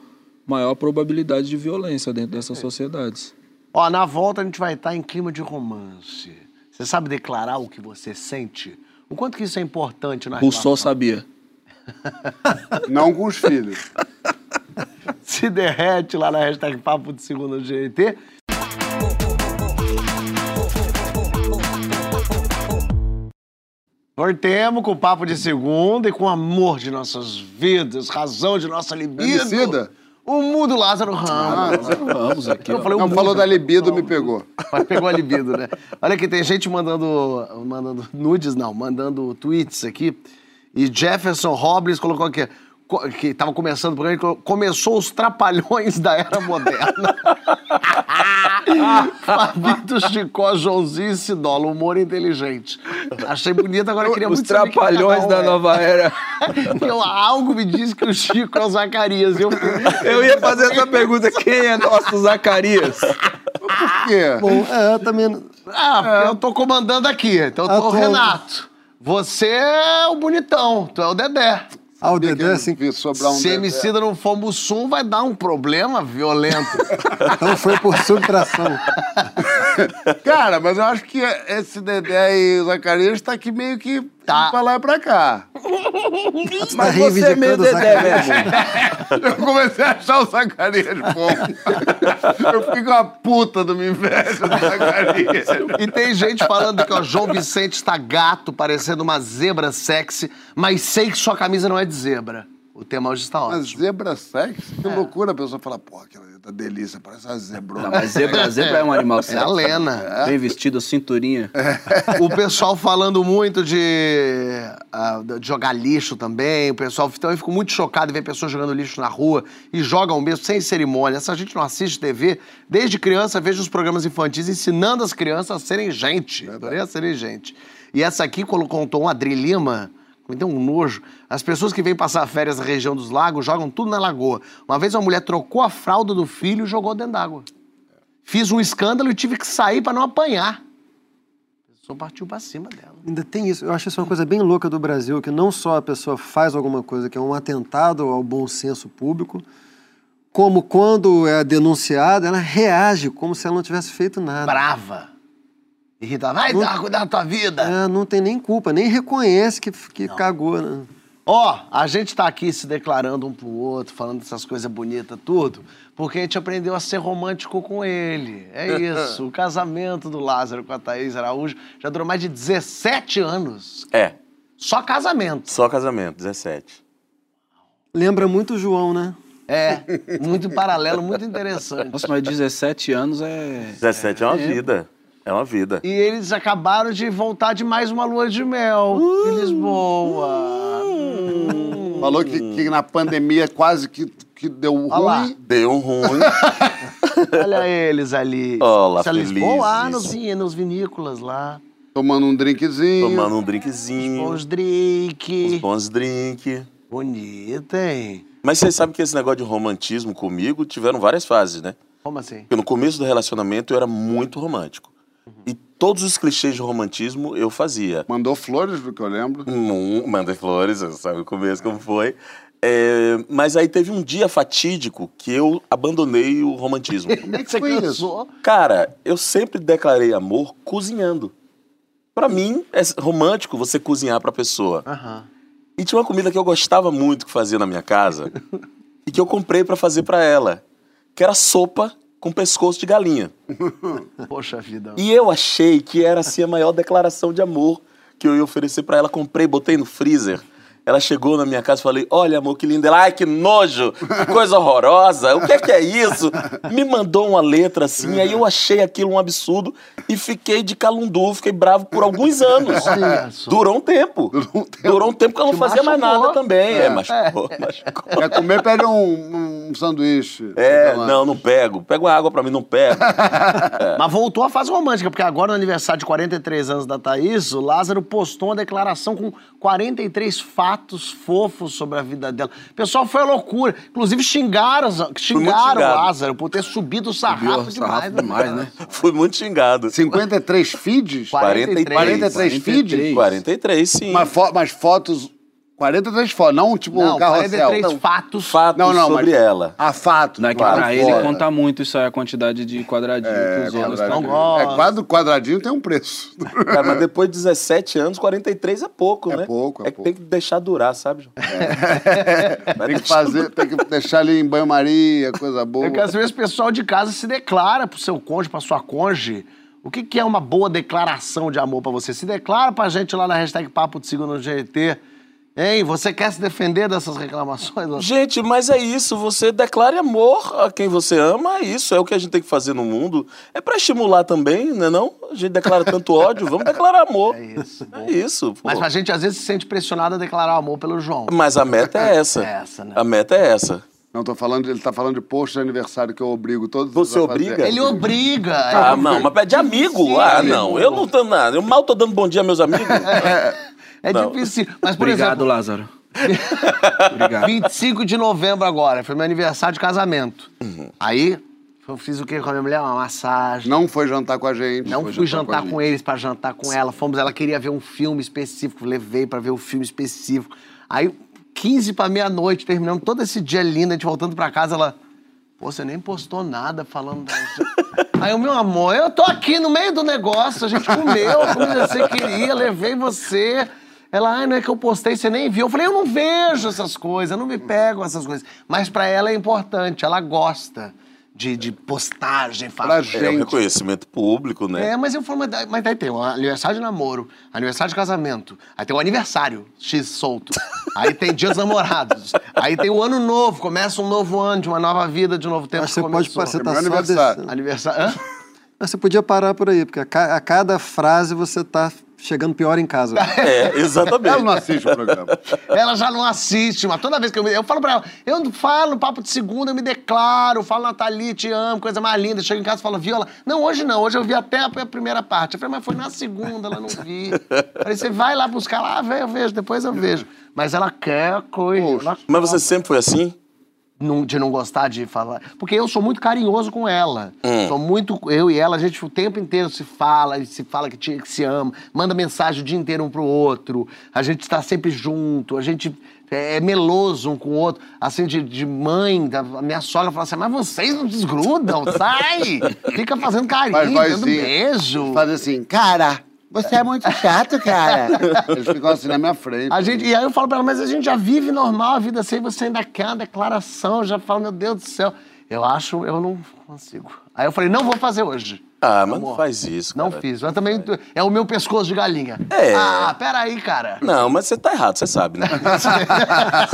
[0.47, 3.35] maior a probabilidade de violência dentro dessas sociedades.
[3.75, 6.33] Ó, na volta a gente vai estar em clima de romance.
[6.71, 8.79] Você sabe declarar o que você sente?
[9.15, 10.77] O quanto que isso é importante na Rousseau relação?
[10.77, 11.25] sabia.
[12.91, 13.93] Não com os filhos.
[15.23, 18.19] Se derrete lá na hashtag Papo de Segunda do GNT.
[24.17, 28.67] Voltemos com o Papo de Segunda e com o amor de nossas vidas, razão de
[28.67, 29.23] nossa libido.
[29.23, 29.93] Emicida?
[30.27, 31.87] O mundo Lázaro Ramos.
[31.89, 32.73] Vamos aqui.
[32.73, 33.15] Eu falei Não, mundo.
[33.15, 34.43] falou da libido, me pegou.
[34.73, 35.69] Mas pegou a libido, né?
[36.01, 40.17] Olha que tem gente mandando, mandando nudes, não, mandando tweets aqui.
[40.75, 42.49] E Jefferson Robles colocou aqui,
[43.19, 47.15] que estava começando o programa, começou os trapalhões da era moderna.
[49.25, 52.79] Fabito Chicó, Joãozinho e Cidola, humor inteligente.
[53.27, 55.43] Achei bonito, agora eu queria Os muito saber que trapalhões da é.
[55.43, 56.13] nova era.
[56.81, 59.39] Eu, algo me diz que o Chico é o Zacarias.
[59.41, 59.49] Eu,
[60.03, 62.99] Eu ia fazer essa pergunta: quem é nosso Zacarias?
[63.01, 64.37] Por quê?
[64.41, 65.43] Bom, é, também.
[65.67, 67.39] Ah, porque eu tô comandando aqui.
[67.39, 68.69] Então eu tô o Atual- Renato.
[69.01, 71.67] Você é o bonitão, tu é o Dedé.
[72.07, 72.77] Ah, o Dedé, assim.
[72.93, 73.55] sobrar um Se Dedé.
[73.55, 76.69] Emicida não for Mussum, vai dar um problema violento.
[77.35, 78.67] Então foi por subtração.
[80.25, 84.51] Cara, mas eu acho que esse Dedé e o Zacarias tá aqui meio que Tá.
[84.51, 85.45] pra lá e pra cá.
[86.77, 88.27] Tá reivindicando o Zacarias.
[89.23, 91.31] Eu comecei a achar o Zacarias bom.
[92.53, 95.47] Eu fico uma puta do me inveja do Zacarias.
[95.79, 100.83] e tem gente falando que o João Vicente está gato, parecendo uma zebra sexy, mas
[100.83, 102.47] sei que sua camisa não é de zebra.
[102.75, 103.79] O tema hoje está ótimo.
[103.79, 104.75] zebra sexy?
[104.83, 107.85] Que loucura a pessoa fala, pô, aquela tá delícia, parece uma zebrona.
[107.85, 109.53] Não, mas zebra, zebra é um animal É a sexy.
[109.53, 110.25] Lena.
[110.27, 111.51] Bem vestido, cinturinha.
[112.21, 113.79] O pessoal falando muito de,
[114.93, 116.73] ah, de jogar lixo também.
[116.73, 119.81] O pessoal então eu fico muito chocado de ver pessoas jogando lixo na rua e
[119.81, 121.17] jogam mesmo sem cerimônia.
[121.17, 122.41] Essa gente não assiste TV.
[122.69, 126.51] Desde criança, vejo os programas infantis ensinando as crianças a serem gente.
[126.51, 127.55] Adorei a serem gente.
[127.95, 129.93] E essa aqui, quando contou um Adri Lima,
[130.29, 131.03] me deu um nojo.
[131.29, 134.41] As pessoas que vêm passar férias na região dos lagos jogam tudo na lagoa.
[134.67, 137.45] Uma vez uma mulher trocou a fralda do filho e jogou dentro d'água.
[138.23, 140.63] Fiz um escândalo e tive que sair para não apanhar.
[141.69, 142.97] A pessoa partiu pra cima dela.
[143.07, 143.67] Ainda tem isso.
[143.67, 146.55] Eu acho isso uma coisa bem louca do Brasil, que não só a pessoa faz
[146.55, 149.43] alguma coisa que é um atentado ao bom senso público,
[150.33, 154.51] como quando é denunciada, ela reage como se ela não tivesse feito nada.
[154.51, 155.14] Brava.
[156.05, 156.39] Irritada.
[156.39, 157.63] Vai dar, cuidar da tua vida.
[157.63, 160.85] É, não tem nem culpa, nem reconhece que, que cagou, né?
[161.27, 165.65] Ó, a gente tá aqui se declarando um pro outro, falando dessas coisas bonitas, tudo,
[165.97, 168.47] porque a gente aprendeu a ser romântico com ele.
[168.53, 169.27] É isso.
[169.27, 173.87] o casamento do Lázaro com a Thaís Araújo já durou mais de 17 anos.
[173.91, 174.13] É,
[174.59, 175.51] Só casamento.
[175.51, 176.85] só casamento, 17.
[177.95, 179.15] Lembra muito o João, né?
[179.47, 179.81] É,
[180.21, 181.91] muito paralelo, muito interessante.
[181.91, 183.73] Nossa, mas 17 anos é.
[183.81, 184.89] 17 é uma vida.
[185.27, 185.81] É uma vida.
[185.83, 190.83] E eles acabaram de voltar de mais uma lua de mel em Lisboa.
[190.85, 191.99] Hum.
[192.01, 195.23] Falou que, que na pandemia quase que, que deu Olha lá.
[195.23, 195.37] ruim.
[195.41, 196.21] Deu um ruim.
[197.43, 198.59] Olha eles ali.
[198.61, 200.15] Olá, Isso é Lisboa, lá felizes.
[200.15, 201.59] nos, nos vinícolas lá.
[201.95, 203.09] Tomando um drinkzinho.
[203.09, 205.55] Tomando um drinkzinho, Os drink.
[205.55, 206.63] uns bons drink.
[206.91, 208.27] Bonito, hein?
[208.43, 211.75] Mas vocês sabem que esse negócio de romantismo comigo tiveram várias fases, né?
[212.03, 212.41] Como assim?
[212.41, 214.93] Porque no começo do relacionamento eu era muito romântico.
[215.47, 218.05] E todos os clichês de romantismo eu fazia.
[218.09, 219.45] Mandou flores, do que eu lembro.
[219.47, 222.15] Hum, mandei flores, sabe o começo como foi.
[222.63, 227.15] É, mas aí teve um dia fatídico que eu abandonei o romantismo.
[227.15, 228.27] Como é que Você cansou?
[228.43, 231.31] Cara, eu sempre declarei amor cozinhando.
[232.15, 234.83] Pra mim, é romântico você cozinhar pra pessoa.
[234.87, 235.25] Aham.
[235.77, 238.33] E tinha uma comida que eu gostava muito que fazia na minha casa
[239.07, 240.65] e que eu comprei pra fazer pra ela,
[241.15, 241.93] que era sopa
[242.25, 243.31] com pescoço de galinha.
[244.31, 244.95] Poxa vida.
[244.97, 247.83] E eu achei que era assim a maior declaração de amor
[248.19, 249.11] que eu ia oferecer pra ela.
[249.11, 250.41] Comprei, botei no freezer.
[250.87, 252.87] Ela chegou na minha casa e falei: Olha, amor, que lindo.
[252.87, 255.35] Ela, ai, que nojo, que coisa horrorosa.
[255.35, 256.31] O que é que é isso?
[256.71, 259.75] Me mandou uma letra assim, aí eu achei aquilo um absurdo
[260.07, 262.87] e fiquei de calundu, fiquei bravo por alguns anos.
[262.87, 263.51] Olha só.
[263.51, 264.31] Durou um tempo.
[264.83, 266.23] Durou um tempo, que eu não Te fazia mais machucou.
[266.23, 266.77] nada também.
[266.77, 268.19] É, machucou, machucou.
[268.19, 270.53] Quer comer, pede um, um sanduíche.
[270.55, 271.83] É, não, não pego.
[271.83, 273.01] Pega uma água pra mim, não pego.
[273.99, 277.61] Mas voltou a fase romântica, porque agora no aniversário de 43 anos da Thaís, o
[277.63, 280.74] Lázaro postou uma declaração com 43 fatos
[281.11, 282.51] fofos sobre a vida dela.
[282.71, 283.75] O pessoal foi a loucura.
[283.91, 285.95] Inclusive xingaram, xingaram o.
[285.95, 287.91] Lázaro por ter subido o sarrafo Subiu o demais.
[287.93, 288.69] sarrafo demais, né?
[288.89, 289.91] Fui muito xingado.
[289.91, 291.31] 53 feeds?
[291.31, 291.89] 43.
[291.95, 293.15] 43 feeds?
[293.15, 294.13] 43, sim.
[294.13, 295.31] Mas, fo- mas fotos.
[295.85, 297.51] 43 fotos, não tipo Não, um carrossel.
[297.69, 297.99] 43 Não.
[297.99, 298.47] fatos.
[298.49, 299.75] Fatos Não, não, sobre mas- ela.
[299.79, 300.41] Ah, fatos.
[300.41, 303.69] Não é que claro, pra ele conta muito isso aí, a quantidade de quadradinho que
[303.79, 304.01] os.
[304.01, 306.35] É, quadro, quadradinho tem um preço.
[306.67, 309.47] Cara, mas depois de 17 anos, 43 é pouco, É né?
[309.47, 310.05] pouco, é É que pouco.
[310.11, 311.35] tem que deixar durar, sabe, João?
[312.77, 315.87] Vai tem que deixar fazer, tem que deixar ali em banho-maria, coisa boa.
[315.87, 318.81] Eu quero saber se o pessoal de casa se declara pro seu cônjuge, pra sua
[318.81, 319.45] cônjuge.
[319.83, 322.15] O que, que é uma boa declaração de amor pra você?
[322.15, 324.97] Se declara pra gente lá na hashtag Papo de Segunda no GT.
[325.57, 327.89] Hein, você quer se defender dessas reclamações?
[328.05, 332.05] Gente, mas é isso, você declare amor a quem você ama, é isso, é o
[332.05, 333.25] que a gente tem que fazer no mundo.
[333.53, 335.13] É pra estimular também, né não?
[335.31, 337.37] A gente declara tanto ódio, vamos declarar amor.
[337.37, 338.63] É isso, É isso, pô.
[338.65, 341.27] Mas a gente às vezes se sente pressionado a declarar amor pelo João.
[341.31, 342.43] Mas a meta é essa.
[342.45, 342.93] É essa, né?
[342.97, 343.83] A meta é essa.
[344.13, 347.19] Não, tô falando, ele tá falando de post de aniversário que eu obrigo todos Você
[347.19, 347.33] a fazer.
[347.33, 347.67] obriga?
[347.67, 348.55] Ele obriga.
[348.57, 350.05] Ah, não, mas é de amigo.
[350.05, 350.55] Sim, ah, amigo.
[350.55, 351.57] não, eu não tô nada.
[351.57, 352.89] Eu mal tô dando bom dia a meus amigos.
[352.89, 353.74] É
[354.13, 354.31] Não.
[354.31, 354.67] difícil.
[354.83, 355.89] Mas, por Obrigado, exemplo, Lázaro.
[357.13, 357.47] Obrigado.
[357.47, 360.51] 25 de novembro agora, foi meu aniversário de casamento.
[360.63, 360.91] Uhum.
[360.99, 361.39] Aí,
[361.87, 362.81] eu fiz o quê com a minha mulher?
[362.81, 363.69] Uma massagem.
[363.69, 364.89] Não foi jantar com a gente.
[364.89, 365.89] Não foi fui jantar com, gente.
[365.89, 366.93] eles pra jantar com ela.
[366.93, 370.57] Fomos, ela queria ver um filme específico, levei pra ver o filme específico.
[370.89, 371.15] Aí,
[371.55, 374.97] 15 pra meia-noite, terminamos todo esse dia lindo, a gente voltando pra casa, ela.
[375.59, 377.35] Pô, você nem postou nada falando da.
[378.21, 381.67] Aí o meu amor, eu tô aqui no meio do negócio, a gente comeu como
[381.67, 383.69] você queria, levei você.
[384.15, 385.67] Ela, ai, não é que eu postei, você nem viu.
[385.67, 388.47] Eu falei, eu não vejo essas coisas, eu não me pego essas coisas.
[388.69, 390.95] Mas pra ela é importante, ela gosta
[391.35, 392.99] de, de postagem, fala.
[392.99, 393.39] É um gente.
[393.39, 394.91] reconhecimento público, né?
[394.91, 398.57] É, mas eu falo, mas, mas daí tem o aniversário de namoro, aniversário de casamento,
[398.79, 400.53] aí tem o aniversário, X solto,
[400.97, 404.69] aí tem dia dos namorados, aí tem o ano novo, começa um novo ano, de
[404.69, 407.51] uma nova vida, de um novo tempo que você pode você É tá aniversário.
[407.51, 408.01] Aniversário...
[408.01, 408.15] Hã?
[408.79, 411.91] Mas você podia parar por aí, porque a, ca- a cada frase você tá
[412.25, 413.15] chegando pior em casa.
[413.45, 414.29] É, exatamente.
[414.29, 415.39] Ela não assiste o programa.
[415.69, 417.53] Ela já não assiste, mas toda vez que eu me...
[417.53, 421.35] Eu falo pra ela, eu falo no papo de segunda, eu me declaro, falo Nathalie,
[421.35, 422.43] te amo, coisa mais linda.
[422.43, 423.17] Chego em casa e falo, viu?
[423.17, 425.55] Ela, não, hoje não, hoje eu vi até a a primeira parte.
[425.55, 427.31] Eu falei, mas foi na segunda, ela não vi.
[427.77, 430.27] Falei, você vai lá buscar lá, ah, eu vejo, depois eu vejo.
[430.55, 432.03] Mas ela quer coisa.
[432.03, 433.35] ela Mas você sempre foi assim?
[434.05, 435.41] Não- de não gostar de falar.
[435.59, 437.33] Porque eu sou muito carinhoso com ela.
[437.69, 438.19] Sou muito.
[438.31, 441.29] Eu e ela, a gente o tempo inteiro se fala, se fala que, te- que
[441.29, 443.89] se ama, manda mensagem o dia inteiro um pro outro.
[444.15, 445.95] A gente está sempre junto, a gente
[446.31, 447.83] é, é meloso um com o outro.
[448.01, 452.61] Assim, de, de mãe, da, a minha sogra fala assim: mas vocês não desgrudam, sai!
[452.95, 455.13] Fica fazendo carinho, Faz dando beijo.
[455.13, 456.21] Faz assim, cara,
[456.55, 458.09] você é muito chato, cara.
[458.49, 459.73] Eles ficam assim na minha frente.
[459.73, 461.99] A gente, e aí eu falo pra ela, mas a gente já vive normal a
[461.99, 465.13] vida assim, você ainda quer uma declaração, eu já falo, meu Deus do céu.
[465.51, 467.13] Eu acho, eu não consigo.
[467.35, 468.65] Aí eu falei, não vou fazer hoje.
[468.81, 470.21] Ah, mas não faz isso, Não cara.
[470.21, 470.43] fiz.
[470.43, 470.83] Mas também
[471.15, 472.39] é o meu pescoço de galinha.
[472.51, 472.75] É.
[472.75, 473.99] Ah, peraí, cara.
[474.03, 475.47] Não, mas você tá errado, você sabe, né?
[475.49, 475.79] você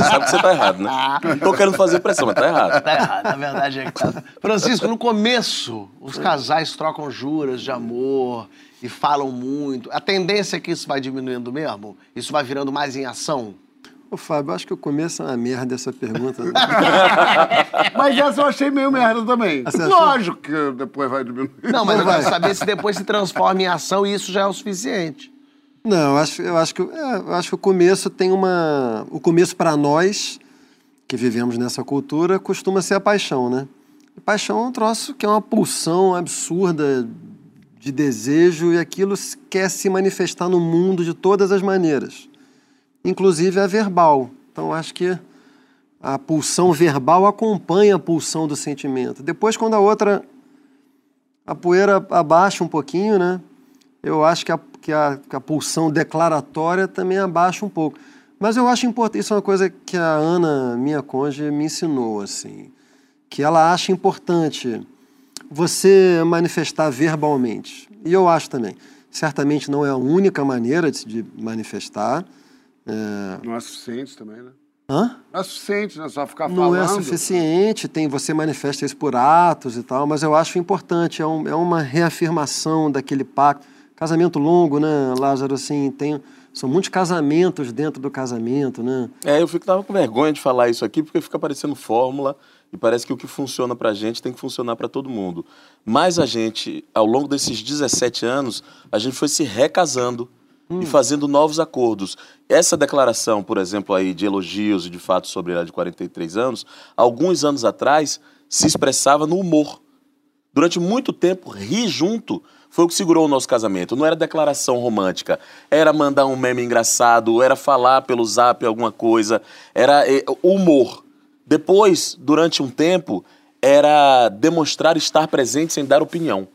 [0.03, 0.91] sabe que você tá errado, né?
[1.23, 2.81] Não tô querendo fazer pressão, mas tá errado.
[2.83, 4.23] Tá errado, na verdade é que tá.
[4.41, 8.49] Francisco, no começo, os casais trocam juras de amor
[8.81, 9.89] e falam muito.
[9.91, 11.97] A tendência é que isso vai diminuindo mesmo?
[12.15, 13.53] Isso vai virando mais em ação?
[14.09, 16.43] Ô, Fábio, acho que o começo é uma merda essa pergunta.
[17.95, 19.63] Mas essa eu achei meio merda também.
[19.87, 21.49] Lógico que depois vai diminuir.
[21.63, 24.45] Não, mas eu quero saber se depois se transforma em ação e isso já é
[24.45, 25.31] o suficiente.
[25.83, 29.19] Não, eu acho, eu acho que é, eu acho que o começo tem uma, o
[29.19, 30.39] começo para nós
[31.07, 33.67] que vivemos nessa cultura costuma ser a paixão, né?
[34.15, 37.07] E paixão é um troço que é uma pulsão absurda
[37.81, 39.15] de desejo e aquilo
[39.49, 42.29] quer se manifestar no mundo de todas as maneiras,
[43.03, 44.29] inclusive a verbal.
[44.51, 45.17] Então acho que
[45.99, 49.23] a pulsão verbal acompanha a pulsão do sentimento.
[49.23, 50.23] Depois, quando a outra
[51.45, 53.41] a poeira abaixa um pouquinho, né?
[54.03, 57.97] Eu acho que a, que a, que a pulsão declaratória também abaixa um pouco.
[58.39, 62.21] Mas eu acho importante, isso é uma coisa que a Ana, minha cônjuge, me ensinou,
[62.21, 62.71] assim,
[63.27, 64.85] que ela acha importante
[65.51, 67.89] você manifestar verbalmente.
[68.05, 68.75] E eu acho também.
[69.11, 72.23] Certamente não é a única maneira de, de manifestar.
[72.85, 73.45] É...
[73.45, 74.51] Não é suficiente também, né?
[74.89, 75.17] Hã?
[75.31, 76.07] Não é suficiente, né?
[76.09, 76.83] Só ficar Não falando.
[76.83, 81.25] é suficiente, tem você manifesta isso por atos e tal, mas eu acho importante, é,
[81.27, 83.65] um- é uma reafirmação daquele pacto.
[83.95, 86.19] Casamento longo, né, Lázaro, assim, tem,
[86.51, 89.09] são muitos casamentos dentro do casamento, né?
[89.23, 92.35] É, eu fico tava com vergonha de falar isso aqui porque fica parecendo fórmula
[92.71, 95.45] e parece que o que funciona pra gente tem que funcionar pra todo mundo.
[95.85, 100.29] Mas a gente, ao longo desses 17 anos, a gente foi se recasando
[100.79, 102.17] e fazendo novos acordos.
[102.47, 106.65] Essa declaração, por exemplo, aí de elogios e de fato sobre ela de 43 anos,
[106.95, 109.81] alguns anos atrás se expressava no humor.
[110.53, 113.95] Durante muito tempo, rir junto foi o que segurou o nosso casamento.
[113.95, 119.41] Não era declaração romântica, era mandar um meme engraçado, era falar pelo zap alguma coisa,
[119.73, 121.03] era eh, humor.
[121.51, 123.25] Depois, durante um tempo,
[123.61, 126.47] era demonstrar estar presente sem dar opinião.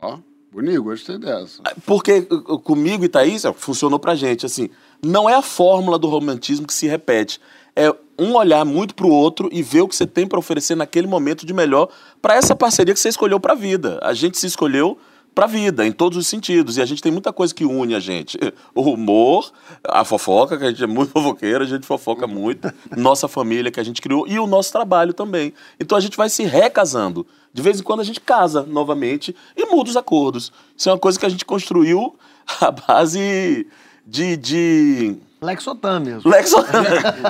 [0.00, 0.18] Ó,
[0.52, 1.60] bonito, gostei dessa.
[1.84, 4.70] Porque uh, comigo e Thaís, funcionou pra gente, assim,
[5.04, 7.40] não é a fórmula do romantismo que se repete.
[7.74, 11.08] É um olhar muito pro outro e ver o que você tem pra oferecer naquele
[11.08, 11.88] momento de melhor
[12.22, 13.98] pra essa parceria que você escolheu pra vida.
[14.02, 14.96] A gente se escolheu
[15.36, 16.78] pra vida, em todos os sentidos.
[16.78, 18.38] E a gente tem muita coisa que une a gente.
[18.74, 19.52] O humor,
[19.86, 22.72] a fofoca, que a gente é muito fofoqueiro, a gente fofoca muito.
[22.96, 25.52] Nossa família que a gente criou e o nosso trabalho também.
[25.78, 27.26] Então a gente vai se recasando.
[27.52, 30.50] De vez em quando a gente casa novamente e muda os acordos.
[30.76, 32.16] Isso é uma coisa que a gente construiu
[32.60, 33.66] à base
[34.06, 34.36] de.
[34.38, 35.16] de...
[35.42, 36.30] Lexotan mesmo.
[36.30, 36.50] Lex...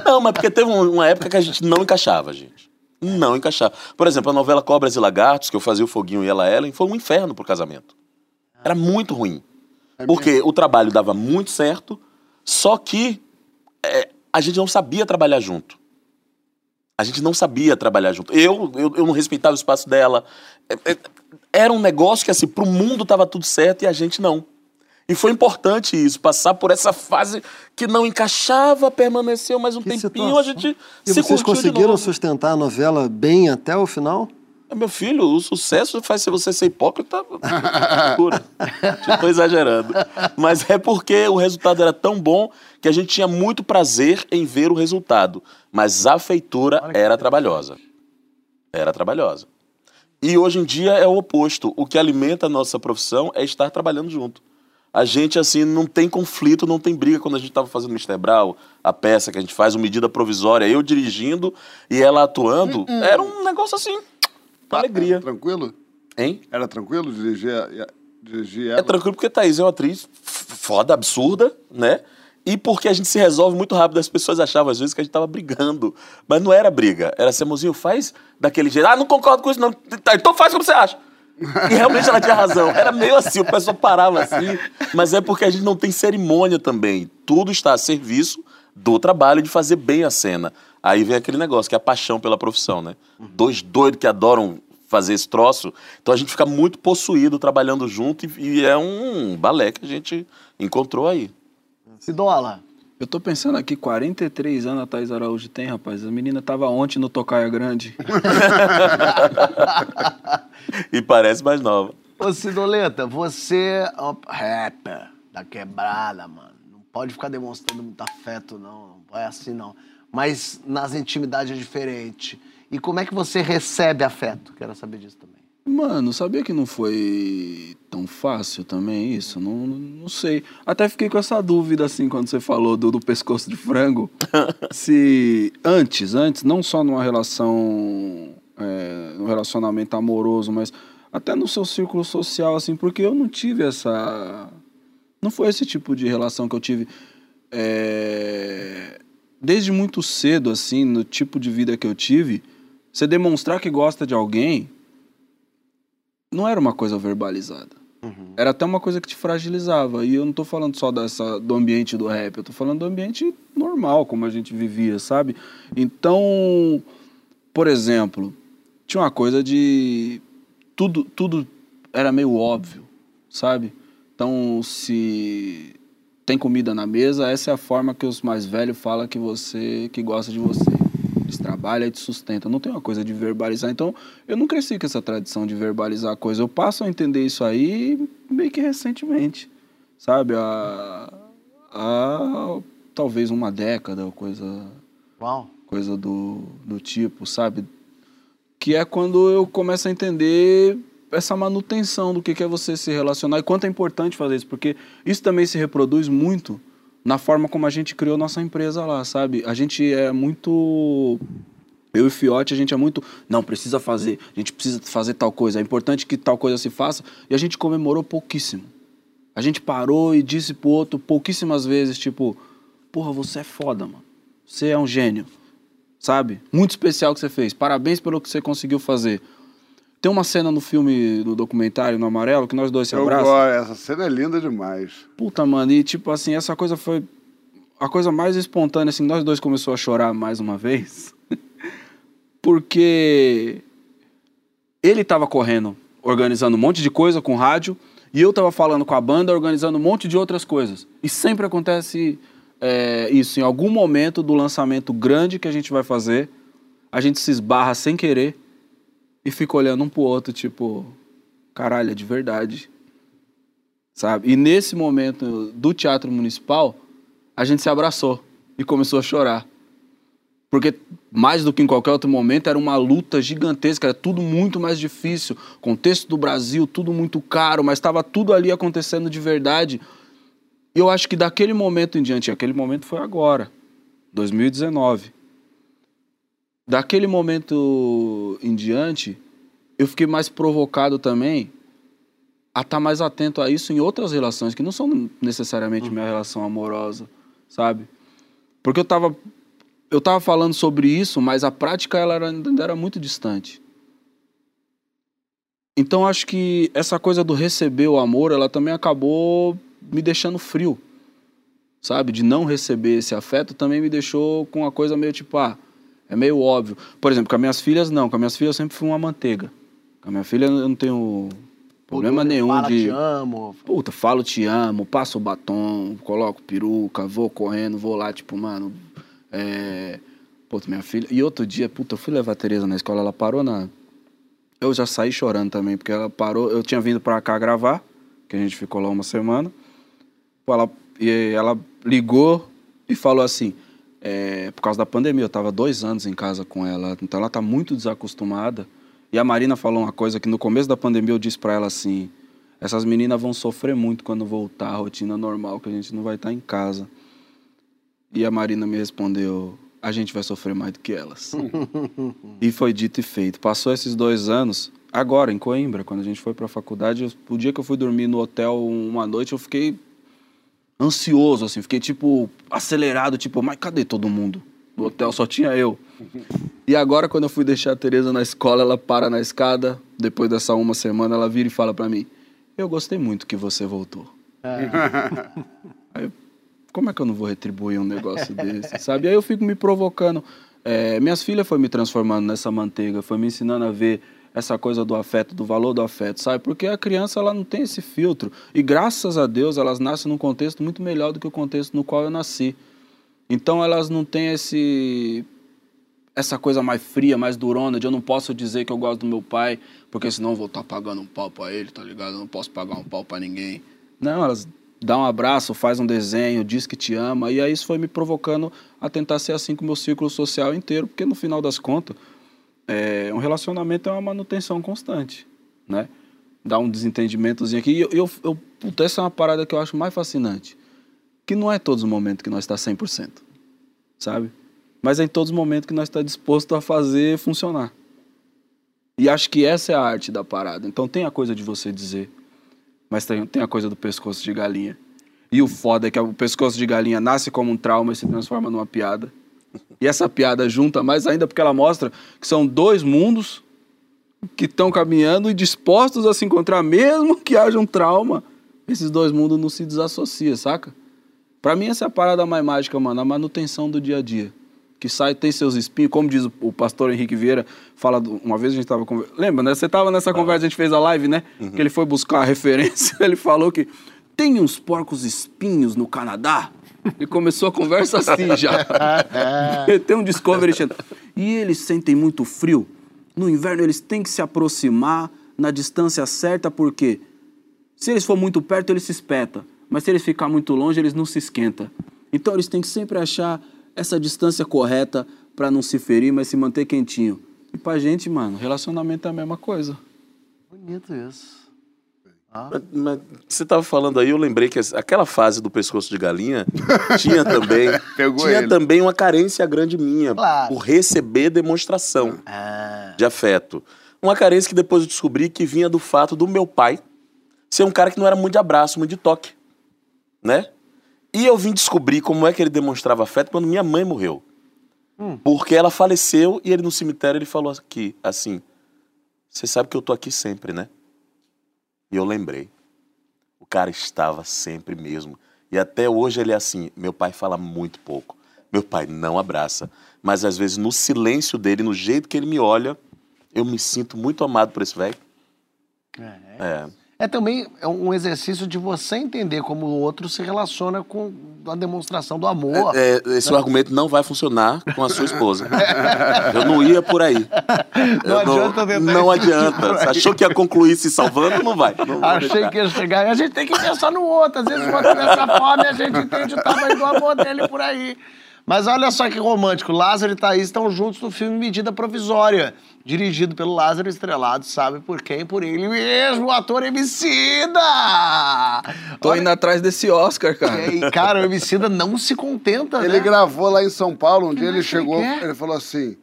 [0.04, 2.70] não, mas porque teve um- uma época que a gente não encaixava, gente.
[3.06, 3.74] Não encaixava.
[3.96, 6.72] Por exemplo, a novela Cobras e Lagartos, que eu fazia o Foguinho e ela Ellen,
[6.72, 7.96] foi um inferno pro casamento.
[8.64, 9.42] Era muito ruim.
[10.06, 11.98] Porque o trabalho dava muito certo,
[12.44, 13.22] só que
[13.82, 15.78] é, a gente não sabia trabalhar junto.
[16.98, 18.32] A gente não sabia trabalhar junto.
[18.32, 20.24] Eu, eu, eu não respeitava o espaço dela.
[20.68, 20.96] É, é,
[21.52, 24.44] Era um negócio que, assim, pro mundo tava tudo certo e a gente não.
[25.08, 27.42] E foi importante isso, passar por essa fase
[27.76, 30.38] que não encaixava, permaneceu mais um Que tempinho, situação.
[30.38, 30.76] a gente
[31.06, 34.28] E se vocês conseguiram sustentar a novela bem até o final?
[34.68, 37.18] É, Meu filho, o sucesso faz você ser hipócrita.
[37.22, 38.44] Loucura.
[39.08, 39.94] Estou exagerando.
[40.36, 42.50] Mas é porque o resultado era tão bom
[42.80, 45.40] que a gente tinha muito prazer em ver o resultado.
[45.70, 47.76] Mas a feitura era trabalhosa.
[48.72, 49.46] Era trabalhosa.
[50.20, 51.72] E hoje em dia é o oposto.
[51.76, 54.42] O que alimenta a nossa profissão é estar trabalhando junto.
[54.96, 57.20] A gente, assim, não tem conflito, não tem briga.
[57.20, 58.16] Quando a gente estava fazendo Mr.
[58.16, 61.52] Brau, a peça que a gente faz, uma medida provisória, eu dirigindo
[61.90, 64.00] e ela atuando, era um negócio assim,
[64.70, 65.20] uma alegria.
[65.20, 65.74] Tranquilo?
[66.16, 66.40] Hein?
[66.50, 67.52] Era tranquilo dirigir,
[68.22, 68.80] dirigir ela?
[68.80, 72.00] É tranquilo porque Thaís é uma atriz foda, absurda, né?
[72.46, 73.98] E porque a gente se resolve muito rápido.
[73.98, 75.94] As pessoas achavam às vezes que a gente tava brigando.
[76.26, 77.12] Mas não era briga.
[77.18, 78.86] Era assim, amorzinho, faz daquele jeito.
[78.86, 79.72] Ah, não concordo com isso, não.
[79.72, 80.96] Tá, então faz como você acha.
[81.38, 82.70] E realmente ela tinha razão.
[82.70, 84.58] Era meio assim, o pessoal parava assim.
[84.94, 87.10] Mas é porque a gente não tem cerimônia também.
[87.26, 88.42] Tudo está a serviço
[88.74, 90.52] do trabalho de fazer bem a cena.
[90.82, 92.96] Aí vem aquele negócio, que é a paixão pela profissão, né?
[93.18, 95.72] Dois doidos que adoram fazer esse troço.
[96.00, 99.88] Então a gente fica muito possuído trabalhando junto e, e é um balé que a
[99.88, 100.26] gente
[100.58, 101.30] encontrou aí.
[101.98, 102.60] Cidola.
[102.98, 106.04] Eu tô pensando aqui, 43 anos a Thaís Araújo tem, rapaz.
[106.04, 107.94] A menina tava ontem no Tocaia Grande.
[110.92, 111.94] E parece mais nova.
[112.18, 116.54] Ô, Cidoleta, você é um rapper da quebrada, mano.
[116.72, 118.96] Não pode ficar demonstrando muito afeto, não.
[119.10, 119.76] Não é assim, não.
[120.10, 122.40] Mas nas intimidades é diferente.
[122.70, 124.52] E como é que você recebe afeto?
[124.54, 125.35] Quero saber disso também.
[125.68, 129.40] Mano, sabia que não foi tão fácil também isso?
[129.40, 130.44] Não, não sei.
[130.64, 134.08] Até fiquei com essa dúvida, assim, quando você falou do, do pescoço de frango.
[134.70, 140.72] se antes, antes, não só numa relação, é, num relacionamento amoroso, mas
[141.12, 144.48] até no seu círculo social, assim, porque eu não tive essa...
[145.20, 146.86] Não foi esse tipo de relação que eu tive...
[147.50, 149.00] é,
[149.42, 152.40] desde muito cedo, assim, no tipo de vida que eu tive,
[152.92, 154.70] você demonstrar que gosta de alguém
[156.32, 157.76] não era uma coisa verbalizada.
[158.36, 160.04] Era até uma coisa que te fragilizava.
[160.04, 162.84] E eu não tô falando só dessa, do ambiente do rap, eu tô falando do
[162.84, 165.34] ambiente normal, como a gente vivia, sabe?
[165.74, 166.82] Então,
[167.52, 168.32] por exemplo,
[168.86, 170.20] tinha uma coisa de.
[170.76, 171.46] Tudo, tudo
[171.92, 172.84] era meio óbvio,
[173.30, 173.72] sabe?
[174.14, 175.74] Então, se
[176.24, 179.88] tem comida na mesa, essa é a forma que os mais velhos falam que você
[179.92, 180.75] que gosta de você.
[181.26, 182.50] Eles trabalham e te sustentam.
[182.50, 183.68] Não tem uma coisa de verbalizar.
[183.70, 183.92] Então,
[184.28, 186.42] eu não cresci com essa tradição de verbalizar a coisa.
[186.42, 189.50] Eu passo a entender isso aí meio que recentemente,
[189.98, 190.34] sabe?
[190.36, 191.12] Há,
[191.72, 192.60] há
[192.94, 194.66] talvez uma década, ou coisa,
[195.20, 195.50] Uau.
[195.66, 197.64] coisa do, do tipo, sabe?
[198.58, 200.78] Que é quando eu começo a entender
[201.10, 204.46] essa manutenção do que que é você se relacionar e quanto é importante fazer isso,
[204.46, 206.60] porque isso também se reproduz muito
[207.06, 209.44] na forma como a gente criou nossa empresa lá, sabe?
[209.46, 211.20] A gente é muito.
[211.94, 213.00] Eu e Fiote, a gente é muito.
[213.28, 216.68] Não, precisa fazer, a gente precisa fazer tal coisa, é importante que tal coisa se
[216.68, 218.64] faça, e a gente comemorou pouquíssimo.
[219.36, 222.36] A gente parou e disse pro outro pouquíssimas vezes, tipo,
[222.90, 224.02] porra, você é foda, mano.
[224.44, 225.26] Você é um gênio,
[226.00, 226.40] sabe?
[226.50, 227.52] Muito especial que você fez.
[227.52, 229.22] Parabéns pelo que você conseguiu fazer.
[230.06, 233.24] Tem uma cena no filme, no documentário, no Amarelo, que nós dois se Eu abraçam.
[233.24, 234.92] gosto, essa cena é linda demais.
[235.16, 237.02] Puta, mano, e tipo assim, essa coisa foi
[237.80, 241.12] a coisa mais espontânea, assim, nós dois começou a chorar mais uma vez.
[242.40, 243.62] Porque
[244.80, 247.76] ele tava correndo, organizando um monte de coisa com rádio,
[248.14, 250.86] e eu tava falando com a banda, organizando um monte de outras coisas.
[251.02, 252.16] E sempre acontece
[252.60, 256.28] é, isso, em algum momento do lançamento grande que a gente vai fazer,
[256.92, 258.38] a gente se esbarra sem querer
[259.26, 260.86] e fica olhando um pro outro, tipo,
[261.52, 262.70] caralho, é de verdade
[263.96, 264.30] sabe?
[264.30, 266.76] E nesse momento do teatro municipal,
[267.34, 268.22] a gente se abraçou
[268.58, 269.46] e começou a chorar.
[270.50, 270.74] Porque
[271.10, 274.78] mais do que em qualquer outro momento era uma luta gigantesca, era tudo muito mais
[274.78, 279.80] difícil, contexto do Brasil, tudo muito caro, mas estava tudo ali acontecendo de verdade.
[280.74, 283.50] E eu acho que daquele momento em diante, aquele momento foi agora,
[284.12, 285.15] 2019.
[286.68, 289.16] Daquele momento em diante,
[289.78, 291.52] eu fiquei mais provocado também
[292.52, 296.42] a estar mais atento a isso em outras relações, que não são necessariamente minha relação
[296.42, 297.08] amorosa,
[297.48, 297.86] sabe?
[298.62, 299.14] Porque eu tava,
[299.90, 303.62] eu tava falando sobre isso, mas a prática ela era, ainda era muito distante.
[305.76, 310.78] Então acho que essa coisa do receber o amor, ela também acabou me deixando frio,
[311.82, 312.10] sabe?
[312.10, 315.58] De não receber esse afeto também me deixou com uma coisa meio tipo, ah,
[316.08, 316.76] é meio óbvio.
[317.00, 318.08] Por exemplo, com as minhas filhas, não.
[318.08, 319.50] Com as minhas filhas eu sempre fui uma manteiga.
[320.00, 321.28] Com a minha filha eu não tenho
[321.86, 322.84] problema nenhum Fala, de...
[322.84, 323.56] te amo.
[323.64, 328.72] Puta, falo te amo, passo o batom, coloco peruca, vou correndo, vou lá, tipo, mano.
[329.32, 329.98] É...
[330.48, 331.08] Puta, minha filha.
[331.10, 333.68] E outro dia, puta, eu fui levar a Tereza na escola, ela parou na.
[334.60, 336.50] Eu já saí chorando também, porque ela parou.
[336.50, 337.82] Eu tinha vindo pra cá gravar,
[338.28, 339.50] que a gente ficou lá uma semana.
[340.46, 342.48] Ela, e ela ligou
[342.88, 343.54] e falou assim:
[344.00, 347.30] é, por causa da pandemia, eu tava dois anos em casa com ela, então ela
[347.30, 348.66] tá muito desacostumada.
[349.12, 351.66] E a Marina falou uma coisa que no começo da pandemia eu disse pra ela
[351.68, 352.10] assim:
[352.60, 356.16] essas meninas vão sofrer muito quando voltar à rotina normal, que a gente não vai
[356.16, 356.88] estar em casa.
[358.12, 361.32] E a Marina me respondeu: a gente vai sofrer mais do que elas.
[362.40, 363.38] e foi dito e feito.
[363.40, 367.38] Passou esses dois anos, agora em Coimbra, quando a gente foi pra faculdade, eu- o
[367.38, 369.78] dia que eu fui dormir no hotel uma noite, eu fiquei
[370.78, 374.42] ansioso, assim, fiquei tipo acelerado, tipo, mas cadê todo mundo?
[374.76, 375.78] No hotel só tinha eu.
[376.66, 380.28] E agora, quando eu fui deixar a Tereza na escola, ela para na escada, depois
[380.28, 382.06] dessa uma semana, ela vira e fala pra mim:
[382.58, 384.06] Eu gostei muito que você voltou.
[385.94, 386.12] Aí, eu,
[386.72, 389.08] como é que eu não vou retribuir um negócio desse, sabe?
[389.08, 390.22] Aí eu fico me provocando.
[390.62, 394.02] É, minhas filhas foi me transformando nessa manteiga, foi me ensinando a ver
[394.36, 396.44] essa coisa do afeto, do valor do afeto, sabe?
[396.44, 400.18] Porque a criança ela não tem esse filtro e graças a Deus elas nascem num
[400.18, 402.54] contexto muito melhor do que o contexto no qual eu nasci.
[403.30, 405.24] Então elas não têm esse
[406.14, 409.06] essa coisa mais fria, mais durona, de eu não posso dizer que eu gosto do
[409.06, 409.58] meu pai,
[409.90, 412.12] porque senão eu vou estar pagando um pau pra ele, tá ligado?
[412.12, 413.62] Eu não posso pagar um pau pra ninguém.
[413.98, 414.46] Não, elas
[414.82, 417.88] dão um abraço, faz um desenho, diz que te ama, e aí isso foi me
[417.88, 421.58] provocando a tentar ser assim com o meu círculo social inteiro, porque no final das
[421.58, 421.96] contas,
[422.66, 425.26] é, um relacionamento é uma manutenção constante,
[425.68, 425.88] né?
[426.44, 427.72] Dá um desentendimentozinho aqui.
[427.72, 430.56] E eu, eu, eu, puta, essa é uma parada que eu acho mais fascinante.
[431.24, 433.10] Que não é todos os momentos que nós está 100%,
[433.98, 434.30] sabe?
[434.80, 437.72] Mas é em todos os momentos que nós está disposto a fazer funcionar.
[438.98, 440.66] E acho que essa é a arte da parada.
[440.66, 442.10] Então tem a coisa de você dizer,
[442.88, 444.78] mas tem, tem a coisa do pescoço de galinha.
[445.30, 448.06] E o foda é que o pescoço de galinha nasce como um trauma e se
[448.06, 449.12] transforma numa piada.
[449.80, 453.42] E essa piada junta mais ainda porque ela mostra que são dois mundos
[454.36, 458.24] que estão caminhando e dispostos a se encontrar, mesmo que haja um trauma.
[458.66, 460.74] Esses dois mundos não se desassociam, saca?
[461.40, 464.32] Pra mim, essa é a parada mais mágica, mano, a manutenção do dia a dia.
[464.80, 468.56] Que sai, tem seus espinhos, como diz o, pastor Henrique Vieira, fala, uma vez a
[468.56, 469.54] gente tava conversando, lembra, né?
[469.54, 471.22] Você tava nessa conversa, a gente fez a live, né?
[471.54, 473.68] Que ele foi buscar a referência, ele falou que
[474.16, 476.50] tem uns porcos espinhos no Canadá.
[476.98, 478.66] E começou a conversa assim já.
[479.86, 480.76] tem um Discovery Channel.
[481.16, 482.66] E eles sentem muito frio.
[483.14, 487.00] No inverno eles têm que se aproximar na distância certa, porque
[487.76, 489.44] se eles for muito perto, eles se espetam.
[489.68, 491.70] Mas se eles ficar muito longe, eles não se esquentam.
[492.12, 493.40] Então eles têm que sempre achar
[493.74, 497.20] essa distância correta para não se ferir, mas se manter quentinho.
[497.52, 499.76] E pra gente, mano, relacionamento é a mesma coisa.
[500.50, 501.45] Bonito isso.
[502.50, 506.46] Mas- mas você tava falando aí, eu lembrei que aquela fase do pescoço de galinha
[506.98, 508.48] tinha também, Pegou tinha ele.
[508.48, 510.48] também uma carência grande minha Claro.
[510.54, 513.62] por receber demonstração Ah, de afeto.
[514.02, 516.78] Uma carência que depois eu descobri que vinha do fato do meu pai
[517.50, 519.32] ser um cara que não era muito de abraço, muito de toque,
[520.22, 520.46] né?
[521.14, 524.22] E eu vim descobrir como é que ele demonstrava afeto quando minha mãe morreu.
[525.24, 528.40] Porque ela faleceu e ele no cemitério ele falou aqui, assim,
[529.30, 530.68] você sabe que eu tô aqui sempre, né?
[531.90, 532.48] E eu lembrei.
[533.38, 535.18] O cara estava sempre mesmo.
[535.50, 536.70] E até hoje ele é assim.
[536.76, 538.16] Meu pai fala muito pouco.
[538.52, 539.70] Meu pai não abraça.
[540.02, 542.76] Mas às vezes no silêncio dele, no jeito que ele me olha,
[543.34, 544.96] eu me sinto muito amado por esse velho.
[545.98, 546.66] É.
[546.66, 551.12] É também um exercício de você entender como o outro se relaciona com
[551.46, 552.72] a demonstração do amor.
[552.74, 555.46] É, esse argumento não vai funcionar com a sua esposa.
[556.34, 557.28] Eu não ia por aí.
[558.02, 559.74] Não Eu adianta tentar Não adianta.
[559.74, 561.42] Você achou que ia concluir se salvando?
[561.42, 561.74] Não vai.
[561.86, 563.06] Não Achei que ia chegar.
[563.06, 564.40] A gente tem que pensar no outro.
[564.40, 567.46] Às vezes, o outro dessa forma e a gente entende o tamanho do amor dele
[567.46, 567.96] por aí.
[568.48, 569.72] Mas olha só que romântico.
[569.72, 575.02] Lázaro e Thaís estão juntos no filme Medida Provisória, dirigido pelo Lázaro Estrelado, sabe por
[575.02, 575.26] quem?
[575.26, 577.58] Por ele mesmo, o ator Emicida!
[579.00, 580.68] Tô Olha, indo atrás desse Oscar, cara.
[580.68, 583.00] e, cara, o Emicida não se contenta, Ele né?
[583.00, 585.24] gravou lá em São Paulo, um dia ele que chegou, quer?
[585.24, 585.96] ele falou assim,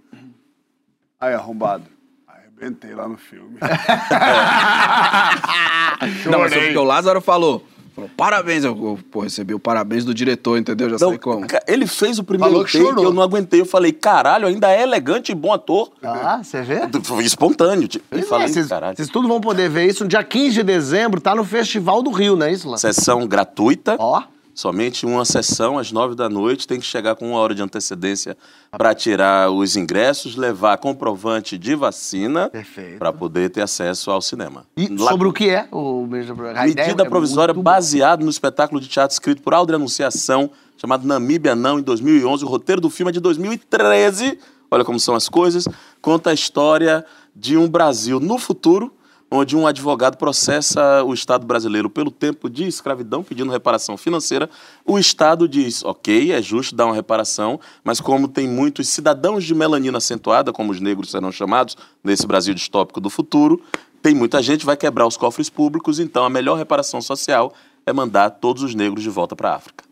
[1.21, 1.85] aí arrombado,
[2.27, 3.57] arrebentei lá no filme.
[6.29, 7.65] Não, mas é porque o Lázaro falou.
[7.95, 8.63] Falou, parabéns.
[8.63, 10.89] Eu, eu, pô, recebi o parabéns do diretor, entendeu?
[10.89, 11.45] Já Não, sei como.
[11.67, 13.03] ele fez o primeiro Falou que take chorou.
[13.05, 13.61] eu não aguentei.
[13.61, 15.91] Eu falei, caralho, ainda é elegante e bom ator.
[16.01, 16.81] Ah, você vê?
[17.03, 17.87] Foi espontâneo.
[17.87, 18.95] tipo, E Pois é, falei, Vocês caralho.
[18.95, 22.09] vocês tudo vão poder ver isso no dia 15 de dezembro, tá no Festival do
[22.11, 22.93] Rio, não é isso, Lázaro?
[22.93, 23.95] Sessão gratuita.
[23.99, 24.23] Ó.
[24.55, 26.67] Somente uma sessão às nove da noite.
[26.67, 28.37] Tem que chegar com uma hora de antecedência
[28.71, 32.51] para tirar os ingressos, levar comprovante de vacina
[32.99, 34.65] para poder ter acesso ao cinema.
[34.77, 36.61] E Lá- sobre o que é o Medida Provisória?
[36.61, 40.51] A ideia Medida é provisória muito baseado no espetáculo de teatro escrito por Aldre Anunciação,
[40.77, 42.45] chamado Namíbia Não, em 2011.
[42.45, 44.37] O roteiro do filme é de 2013.
[44.69, 45.67] Olha como são as coisas.
[46.01, 47.03] Conta a história
[47.35, 48.93] de um Brasil no futuro,
[49.35, 54.47] onde um advogado processa o Estado brasileiro pelo tempo de escravidão, pedindo reparação financeira.
[54.85, 59.55] O Estado diz, ok, é justo dar uma reparação, mas como tem muitos cidadãos de
[59.55, 63.59] melanina acentuada, como os negros serão chamados, nesse Brasil distópico do futuro,
[64.03, 67.55] tem muita gente, vai quebrar os cofres públicos, então a melhor reparação social
[67.87, 69.83] é mandar todos os negros de volta para a África.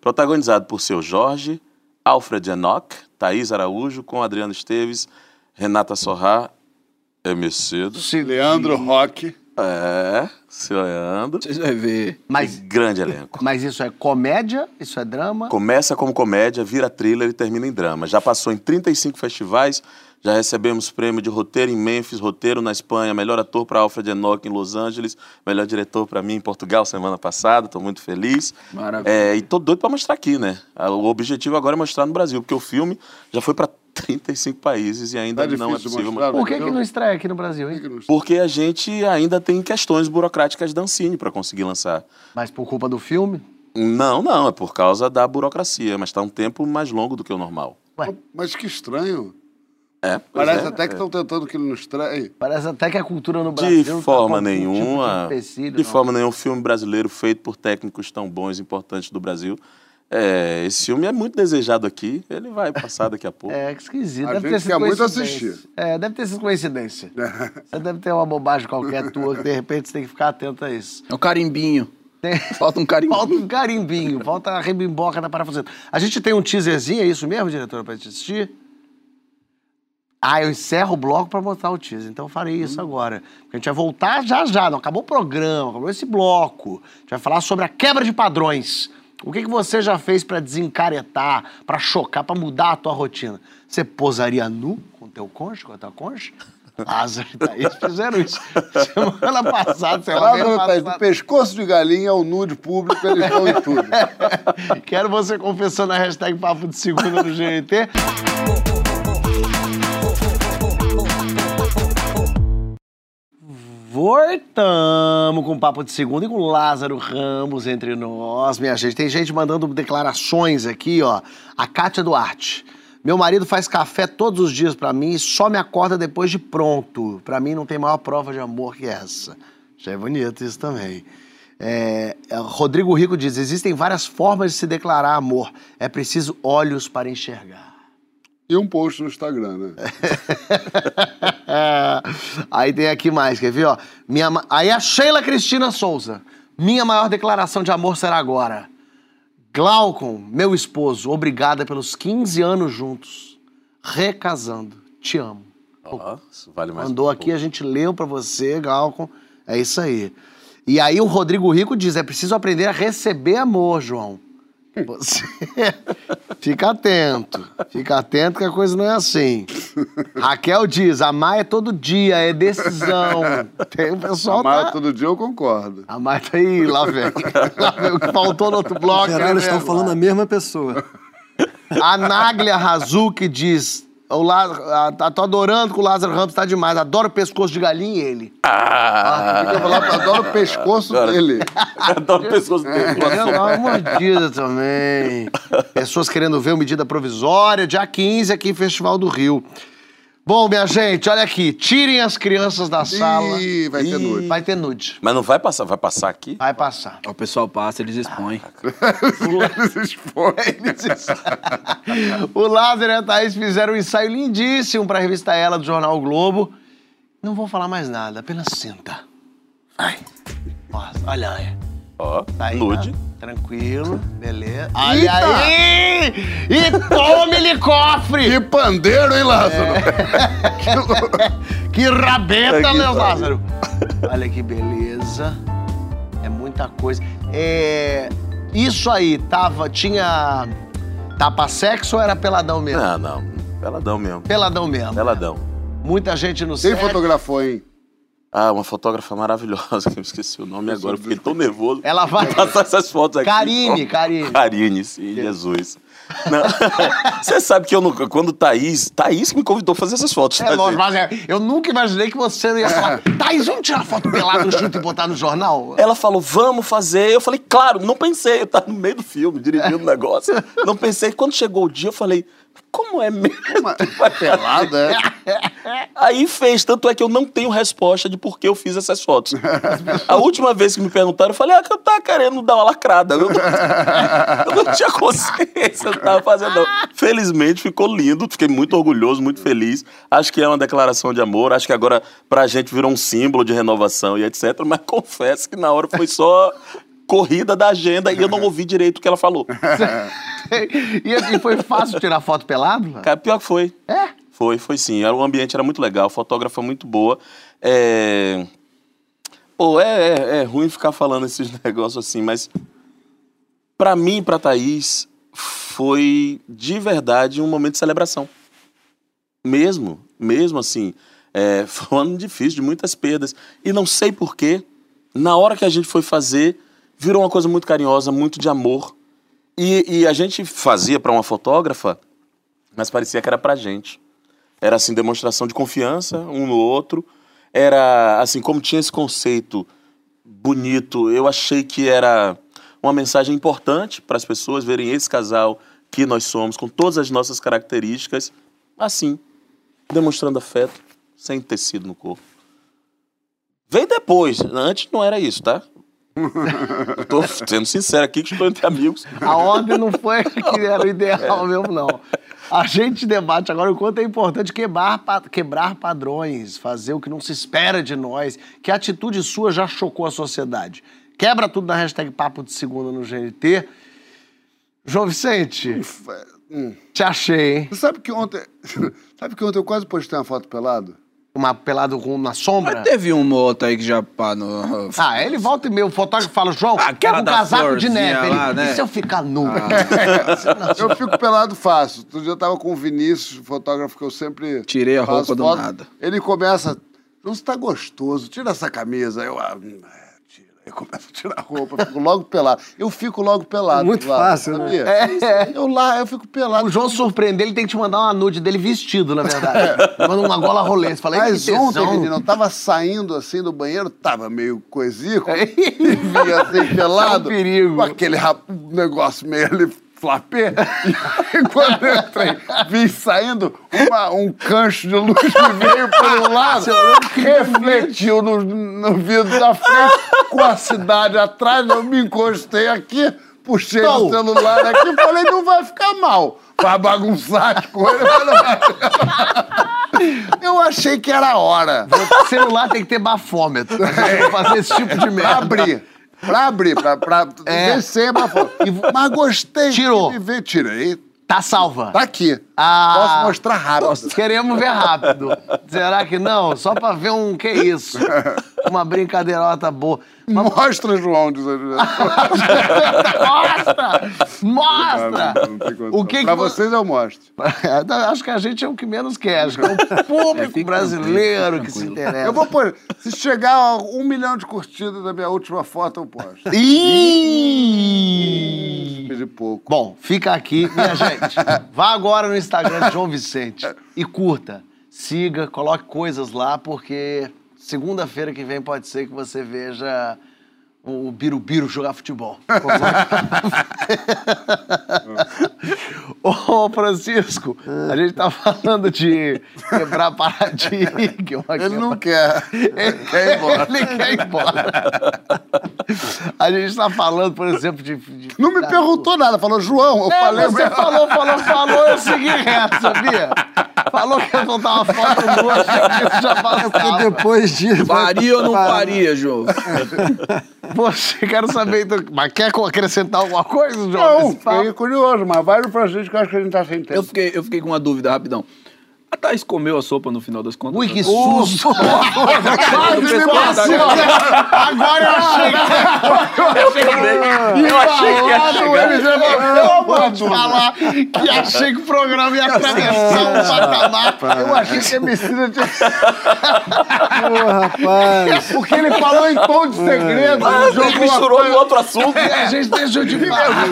[0.00, 1.60] Protagonizado por seu Jorge,
[2.02, 5.06] Alfred Enoch, Thaís Araújo, com Adriano Esteves,
[5.52, 6.48] Renata Sorrá,
[7.30, 12.20] Emecedo, Se- Leandro Roque, é, seu Leandro, Vocês vão ver.
[12.28, 13.38] Mas, grande elenco.
[13.42, 14.68] mas isso é comédia?
[14.78, 15.48] Isso é drama?
[15.48, 18.06] Começa como comédia, vira thriller e termina em drama.
[18.06, 19.82] Já passou em 35 festivais,
[20.20, 24.46] já recebemos prêmio de roteiro em Memphis, roteiro na Espanha, melhor ator para Alfred Enoch
[24.46, 25.16] em Los Angeles,
[25.46, 28.52] melhor diretor para mim em Portugal semana passada, estou muito feliz.
[28.72, 29.10] Maravilha.
[29.10, 30.58] É, e tô doido para mostrar aqui, né?
[30.74, 32.98] Ah, O objetivo agora é mostrar no Brasil, porque o filme
[33.32, 36.32] já foi para 35 países e ainda Tá não é possível mostrar, mostrar.
[36.32, 37.80] Por que, que não estreia aqui no Brasil, hein?
[38.06, 42.04] Porque a gente ainda tem questões burocráticas da Ancine para conseguir lançar.
[42.34, 43.40] Mas por culpa do filme?
[43.74, 47.32] Não, não, é por causa da burocracia, mas está um tempo mais longo do que
[47.32, 47.78] o normal.
[48.34, 49.34] mas que estranho.
[50.00, 50.96] É, Parece é, até que é.
[50.96, 52.28] estão tentando que ele não estreie.
[52.30, 54.68] Parece até que a cultura no Brasil De não tá forma com algum tipo de
[54.80, 59.10] nenhuma, empecilho, de forma nenhuma, um filme brasileiro feito por técnicos tão bons e importantes
[59.10, 59.58] do Brasil.
[60.10, 63.54] É, esse filme é muito desejado aqui, ele vai passar daqui a pouco.
[63.58, 64.28] É, que esquisito.
[64.28, 65.48] A deve gente ter sido quer muito coincidência.
[65.50, 65.70] assistir.
[65.76, 67.12] É, deve ter sido coincidência.
[67.66, 70.64] Você deve ter uma bobagem qualquer tua que de repente você tem que ficar atento
[70.64, 71.02] a isso.
[71.10, 71.88] É o carimbinho.
[72.22, 73.18] Tem- Falta um carimbinho.
[73.18, 75.70] Falta um carimbinho, falta a rebimboca da parafuseta.
[75.92, 78.50] A gente tem um teaserzinho, é isso mesmo, diretora, pra gente assistir?
[80.20, 83.22] Ah, eu encerro o bloco pra mostrar o teaser, então eu farei isso agora.
[83.42, 86.82] Porque a gente vai voltar já já, não acabou o programa, acabou esse bloco.
[86.84, 88.90] A gente vai falar sobre a quebra de padrões.
[89.24, 93.40] O que, que você já fez pra desencaretar, pra chocar, pra mudar a tua rotina?
[93.68, 96.34] Você posaria nu com teu cônjuge, com a tua cônjuge?
[96.86, 98.40] Lázaro e Thaís fizeram isso
[98.94, 103.24] semana passada, sei lá, Lá mês no, do pescoço de galinha ao nude público, eles
[103.24, 103.88] estão em tudo.
[104.86, 107.88] Quero você confessando a hashtag Papo de Segunda no GNT.
[114.00, 118.94] Voltamos com o Papo de Segunda e com Lázaro Ramos entre nós, minha gente.
[118.94, 121.20] Tem gente mandando declarações aqui, ó.
[121.56, 122.64] A Kátia Duarte.
[123.02, 126.38] Meu marido faz café todos os dias pra mim e só me acorda depois de
[126.38, 127.20] pronto.
[127.24, 129.36] Pra mim não tem maior prova de amor que essa.
[129.76, 131.04] Já é bonito isso também.
[131.58, 135.50] É, é, Rodrigo Rico diz: existem várias formas de se declarar amor.
[135.76, 137.67] É preciso olhos para enxergar.
[138.48, 139.74] E um post no Instagram, né?
[142.50, 143.66] Aí tem aqui mais, quer ver?
[143.66, 143.76] Ó?
[144.08, 146.22] Minha, ma- aí a Sheila Cristina Souza.
[146.56, 148.68] Minha maior declaração de amor será agora.
[149.54, 153.38] Glaucon, meu esposo, obrigada pelos 15 anos juntos.
[153.82, 154.76] Recasando.
[155.00, 155.44] Te amo.
[155.84, 159.08] Ó, isso vale mais Mandou um aqui, a gente leu pra você, Glaucon.
[159.46, 160.12] É isso aí.
[160.66, 164.20] E aí o Rodrigo Rico diz: é preciso aprender a receber amor, João.
[164.86, 165.24] Você
[166.40, 167.46] fica atento.
[167.70, 169.46] Fica atento que a coisa não é assim.
[170.16, 173.22] Raquel diz: amar é todo dia, é decisão.
[173.70, 174.40] Tem o pessoal.
[174.40, 174.72] Amar Tá...
[174.72, 175.84] todo dia eu concordo.
[175.88, 177.04] Amar tá aí, lá vem.
[177.58, 179.06] Lá vem o que faltou no outro bloco.
[179.10, 179.66] Será eles né, estão velho?
[179.66, 180.84] falando a mesma pessoa.
[181.80, 186.44] A Naglia Razuki diz: o Lázaro, ah, tá- tô adorando que o Lázaro Ramos tá
[186.44, 186.76] demais.
[186.78, 188.32] Adoro pescoço de galinha e ele.
[188.42, 189.44] Ah!
[189.52, 191.40] Eu falar, eu adoro o pescoço Agora- dele.
[191.78, 192.94] Adoro pessoas dele.
[192.94, 195.28] Quer dar uma mordida também.
[195.74, 199.44] Pessoas querendo ver o medida provisória, dia 15 aqui em Festival do Rio.
[200.28, 201.54] Bom, minha gente, olha aqui.
[201.54, 203.40] Tirem as crianças da sala.
[203.40, 204.28] Ih, vai ter nude.
[204.28, 204.98] Vai ter nude.
[205.00, 206.36] Mas não vai passar, vai passar aqui?
[206.38, 207.00] Vai passar.
[207.06, 208.38] O pessoal passa, eles expõem.
[208.62, 210.34] Eles expõem.
[212.34, 216.00] o Lázaro e a Thaís fizeram um ensaio lindíssimo pra revista Ela do Jornal O
[216.02, 216.52] Globo.
[217.22, 219.00] Não vou falar mais nada, apenas sinta.
[219.78, 219.96] Vai.
[220.68, 221.56] Nossa, olha aí.
[221.98, 222.92] Ó, Tá aí, nude.
[222.92, 222.98] tá?
[223.18, 224.70] Tranquilo, beleza.
[224.74, 226.14] Olha aí!
[226.48, 228.30] E tome-lhe cofre!
[228.30, 229.72] Que pandeiro, hein, Lázaro?
[231.72, 232.92] Que rabeta, Que né, pariu.
[232.94, 233.40] Lázaro?
[234.10, 235.36] Olha que beleza.
[236.24, 237.02] É muita coisa.
[237.32, 238.08] É...
[238.52, 239.68] Isso aí, tava...
[239.68, 240.48] Tinha...
[241.18, 242.80] Tapa-sexo ou era peladão mesmo?
[242.80, 243.24] Não, não.
[243.60, 244.20] Peladão mesmo.
[244.22, 244.94] Peladão mesmo.
[244.94, 245.36] Peladão.
[245.84, 246.80] Muita gente no Quem set.
[246.80, 247.62] fotografou, hein?
[248.30, 251.80] Ah, uma fotógrafa maravilhosa, que eu esqueci o nome agora, eu fiquei tão nervoso.
[251.82, 252.26] Ela vai...
[252.26, 253.30] passar essas fotos aqui.
[253.30, 254.30] Karine, Karine.
[254.30, 255.78] Karine, sim, Jesus.
[257.22, 258.08] Você sabe que eu nunca.
[258.08, 258.90] Quando Thaís.
[258.90, 260.40] Thaís me convidou a fazer essas fotos.
[260.40, 263.84] É tá, lógico, mas é, eu nunca imaginei que você ia falar Thaís, vamos tirar
[263.84, 265.74] foto pelada no chute e botar no jornal?
[265.76, 267.10] Ela falou, vamos fazer.
[267.10, 268.42] Eu falei, claro, não pensei.
[268.42, 270.34] Eu tava no meio do filme, dirigindo o negócio.
[270.64, 271.12] Não pensei.
[271.12, 272.24] Quando chegou o dia, eu falei,
[272.70, 273.36] como é mesmo?
[273.42, 273.76] que vai
[274.10, 274.18] fazer?
[274.18, 274.96] Pelado, é?
[275.94, 279.02] Aí fez, tanto é que eu não tenho resposta de por que eu fiz essas
[279.02, 279.34] fotos.
[280.06, 282.64] A última vez que me perguntaram, eu falei, ah, que eu tava querendo dar uma
[282.64, 283.14] lacrada.
[283.14, 283.28] Eu não,
[284.56, 286.66] eu não tinha consciência do que eu tava fazendo, não.
[286.94, 289.84] Felizmente ficou lindo, fiquei muito orgulhoso, muito feliz.
[290.10, 293.44] Acho que é uma declaração de amor, acho que agora pra gente virou um símbolo
[293.44, 294.60] de renovação e etc.
[294.64, 296.52] Mas confesso que na hora foi só
[297.08, 299.46] corrida da agenda e eu não ouvi direito o que ela falou.
[301.04, 302.92] e, e foi fácil tirar foto pelado?
[303.00, 303.72] Cara, pior que foi.
[303.88, 304.10] É?
[304.30, 305.02] Foi, foi sim.
[305.04, 307.18] O ambiente era muito legal, fotógrafa muito boa.
[307.60, 308.46] É...
[309.56, 312.48] Pô, é, é, é ruim ficar falando esses negócios assim, mas
[313.76, 318.28] pra mim e pra Thaís foi de verdade um momento de celebração.
[319.44, 320.94] Mesmo, mesmo assim.
[321.32, 323.34] É, foi um ano difícil, de muitas perdas.
[323.64, 324.62] E não sei porquê,
[325.14, 326.58] na hora que a gente foi fazer,
[326.98, 328.94] virou uma coisa muito carinhosa, muito de amor.
[329.56, 331.98] E, e a gente fazia pra uma fotógrafa,
[332.76, 334.00] mas parecia que era pra gente.
[334.60, 337.04] Era assim, demonstração de confiança um no outro.
[337.52, 339.66] Era assim, como tinha esse conceito
[340.24, 342.36] bonito, eu achei que era
[342.82, 345.58] uma mensagem importante para as pessoas verem esse casal
[345.90, 348.32] que nós somos, com todas as nossas características,
[348.76, 349.18] assim,
[349.90, 350.80] demonstrando afeto,
[351.16, 352.22] sem tecido no corpo.
[353.68, 355.62] Veio depois, antes não era isso, tá?
[356.96, 359.06] Eu tô sendo sincero aqui que estou entre amigos.
[359.20, 362.00] A ordem não foi que era o ideal mesmo, não.
[362.50, 367.20] A gente debate agora o quanto é importante quebrar, quebrar padrões, fazer o que não
[367.20, 368.38] se espera de nós.
[368.62, 370.82] Que atitude sua já chocou a sociedade.
[371.18, 373.68] Quebra tudo na hashtag Papo de Segunda no GNT.
[374.84, 375.80] João Vicente,
[376.94, 377.68] te achei, hein?
[377.72, 378.40] Sabe que ontem.
[379.18, 380.96] Sabe que ontem eu quase postei uma foto pelado?
[381.38, 382.74] Uma pelado com na sombra.
[382.74, 384.90] Mas teve um outro aí que já pá no.
[384.98, 387.88] Ah, ele volta e meio, o fotógrafo fala, João, Ah, quero aquela um casaco de
[387.88, 388.26] neve.
[388.26, 388.72] Ele, lá, né?
[388.72, 389.46] E se eu ficar nu?
[390.76, 392.00] Eu fico pelado fácil.
[392.00, 394.62] Outro dia eu tava com o Vinícius, fotógrafo que eu sempre.
[394.64, 395.60] Tirei a roupa do foto.
[395.62, 395.86] nada.
[396.00, 396.76] Ele começa.
[397.22, 399.22] João, você tá gostoso, tira essa camisa.
[399.22, 400.07] Eu, ah, hum, é.
[400.68, 402.62] Eu começo a tirar a roupa, fico logo pelado.
[402.78, 403.84] Eu fico logo pelado.
[403.84, 404.64] Muito lá, fácil, né?
[404.64, 404.82] sabia?
[404.88, 405.52] É.
[405.54, 406.66] Eu lá, eu fico pelado.
[406.66, 409.76] O João surpreender, ele tem que te mandar uma nude dele vestido, na verdade.
[409.98, 410.90] Manda uma gola rolê.
[410.94, 414.28] Você fala, "Ei, Mas que ontem, tesão." menino, eu tava saindo assim do banheiro, tava
[414.30, 417.76] meio coisico, e vinha assim pelado, É um perigo.
[417.76, 420.52] com aquele rap- negócio meio ali flapê.
[421.34, 422.38] E quando eu entrei,
[422.68, 425.90] vim saindo, uma- um cancho de luz me veio
[426.28, 426.66] um lado,
[427.14, 429.98] refletiu no, no vidro da frente,
[430.30, 433.12] com a cidade atrás, eu me encostei aqui,
[433.44, 436.38] puxei o celular aqui, falei, não vai ficar mal.
[436.60, 438.08] Vai bagunçar as coisas,
[440.42, 441.86] eu achei que era a hora.
[442.22, 445.36] O celular tem que ter bafômetro pra fazer esse tipo de merda.
[445.38, 445.84] abrir.
[446.20, 447.74] Pra abrir, pra, pra É.
[447.76, 448.12] descer,
[448.92, 449.70] mas, gostei.
[449.70, 450.10] Tirou.
[450.10, 450.42] de ver.
[450.42, 450.96] Tirei.
[451.26, 451.90] Tá salva.
[451.92, 452.40] Tá aqui.
[452.56, 452.94] Ah.
[452.96, 454.08] Posso mostrar rápido.
[454.14, 455.36] Queremos ver rápido.
[455.68, 456.56] Será que não?
[456.56, 457.98] Só pra ver um que isso.
[458.68, 460.00] Uma brincadeirota boa.
[460.26, 461.30] Mostra, João.
[461.32, 461.44] Diz
[463.22, 464.10] Mostra!
[464.42, 465.34] Mostra!
[465.48, 466.00] Não tem condição.
[466.00, 467.20] O que pra que vo- vocês eu mostro.
[468.10, 469.44] Acho que a gente é o que menos quer.
[469.44, 472.26] Acho que é o público fique brasileiro tranquilo, que se interessa.
[472.26, 472.74] Eu vou pôr.
[472.98, 476.48] Se chegar a um milhão de curtidas da minha última foto, eu posto.
[477.78, 479.06] Ih!
[479.08, 479.64] Pedir pouco.
[479.70, 481.36] Bom, fica aqui, minha gente.
[481.72, 488.32] Vá agora no Instagram de João Vicente e curta, siga, coloque coisas lá, porque segunda-feira
[488.32, 490.16] que vem pode ser que você veja
[490.90, 492.38] o Birubiru jogar futebol.
[496.22, 497.56] Ô, Francisco,
[497.90, 501.00] a gente tá falando de quebrar paradigma.
[501.00, 502.42] Ele não quer.
[502.52, 503.66] Ele quer ir embora.
[503.68, 504.66] Ele quer ir embora.
[506.38, 507.96] A gente tá falando, por exemplo, de.
[507.96, 509.38] de Não me perguntou nada.
[509.38, 510.46] Falou, João, eu é, falei.
[510.46, 513.30] você falou, falou, falou, eu segui reto, sabia?
[513.90, 515.64] Falou que ia soltar uma foto no outro,
[516.22, 516.98] já É porque passava.
[516.98, 517.84] depois de.
[517.86, 519.46] Faria ou não faria, João?
[520.78, 524.20] Você, quero saber, então, mas quer acrescentar alguma coisa, João?
[524.20, 526.82] Não, fiquei curioso, mas vai no Francisco que eu acho que a gente tá sem
[526.82, 526.94] tempo.
[526.94, 528.44] Eu fiquei, eu fiquei com uma dúvida rapidão.
[529.10, 530.78] A Thaís comeu a sopa no final das contas?
[530.78, 531.02] Ui, que né?
[531.02, 531.74] susto!
[531.74, 533.90] Quase me Quase passou.
[534.52, 535.58] Agora eu achei que...
[537.68, 538.94] Eu achei que ia chegar.
[539.56, 544.18] Eu vou te falar que achei que o programa ia atravessar um patamar.
[544.40, 545.66] Eu achei que a Emicida tinha...
[547.28, 548.52] Pô, rapaz.
[548.52, 550.46] Porque ele falou em tom de segredo.
[550.46, 552.18] Ah, ele misturou no outro assunto.
[552.18, 553.68] A gente deixou de falar.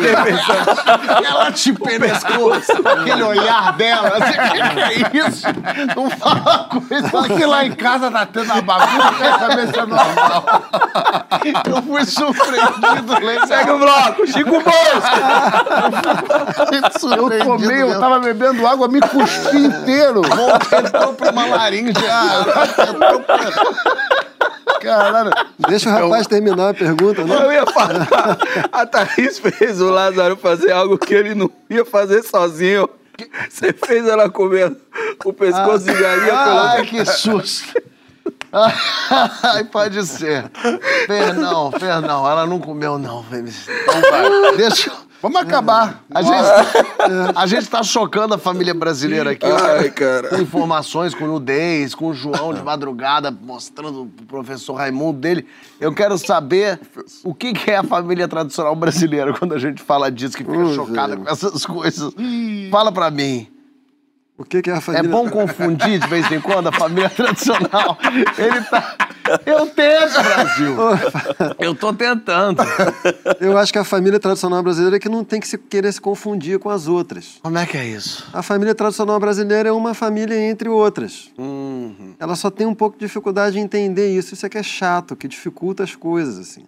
[1.23, 4.17] Ela te penescou, aquele olhar dela.
[4.17, 5.26] O que que é isso?
[5.97, 7.09] Não fala uma coisa.
[7.09, 10.45] Porque lá em casa tá tendo uma bagunça, eu quero saber se é normal.
[11.67, 13.25] Eu fui surpreendido.
[13.25, 13.47] Legal.
[13.47, 14.77] Segue o bloco, Chico Bosco!
[17.17, 20.23] Eu tomei, eu tava bebendo água, me cuspi inteiro.
[20.25, 21.93] Entrou pra uma laringe.
[24.81, 25.31] Caralho.
[25.69, 27.37] Deixa o rapaz terminar a pergunta, né?
[27.37, 28.09] Eu ia falar.
[28.73, 32.89] A Thaís fez o Lázaro fazer algo que ele não ia fazer sozinho.
[33.49, 34.77] Você fez ela comer
[35.25, 36.89] o pescoço de galinha Ai, pelo...
[36.89, 37.75] que susto.
[39.43, 40.51] Ai, pode ser.
[41.07, 42.29] Perdão, perdão.
[42.29, 43.25] Ela não comeu, não.
[43.33, 44.57] Então vai.
[44.57, 45.06] Deixa eu...
[45.23, 46.05] Vamos acabar.
[46.11, 49.47] A gente, a gente tá chocando a família brasileira aqui.
[49.47, 50.29] Ai, cara.
[50.29, 55.47] Com informações, com nudez, com o João de madrugada mostrando o professor Raimundo dele.
[55.81, 56.81] Eu quero saber
[57.25, 60.75] o que, que é a família tradicional brasileira quando a gente fala disso, que fica
[60.75, 62.13] chocada com essas coisas.
[62.71, 63.49] Fala pra mim.
[64.39, 65.09] O que, que é a É família?
[65.11, 67.97] bom confundir de vez em quando a família tradicional.
[68.37, 68.97] Ele tá.
[69.47, 70.77] Eu tento, Brasil.
[71.59, 72.63] Eu tô tentando.
[73.41, 76.01] Eu acho que a família tradicional brasileira é que não tem que se querer se
[76.01, 77.39] confundir com as outras.
[77.43, 78.27] Como é que é isso?
[78.33, 81.31] A família tradicional brasileira é uma família entre outras.
[81.39, 82.15] Uhum.
[82.21, 84.35] Ela só tem um pouco de dificuldade em entender isso.
[84.35, 86.65] Isso é que é chato, que dificulta as coisas, assim.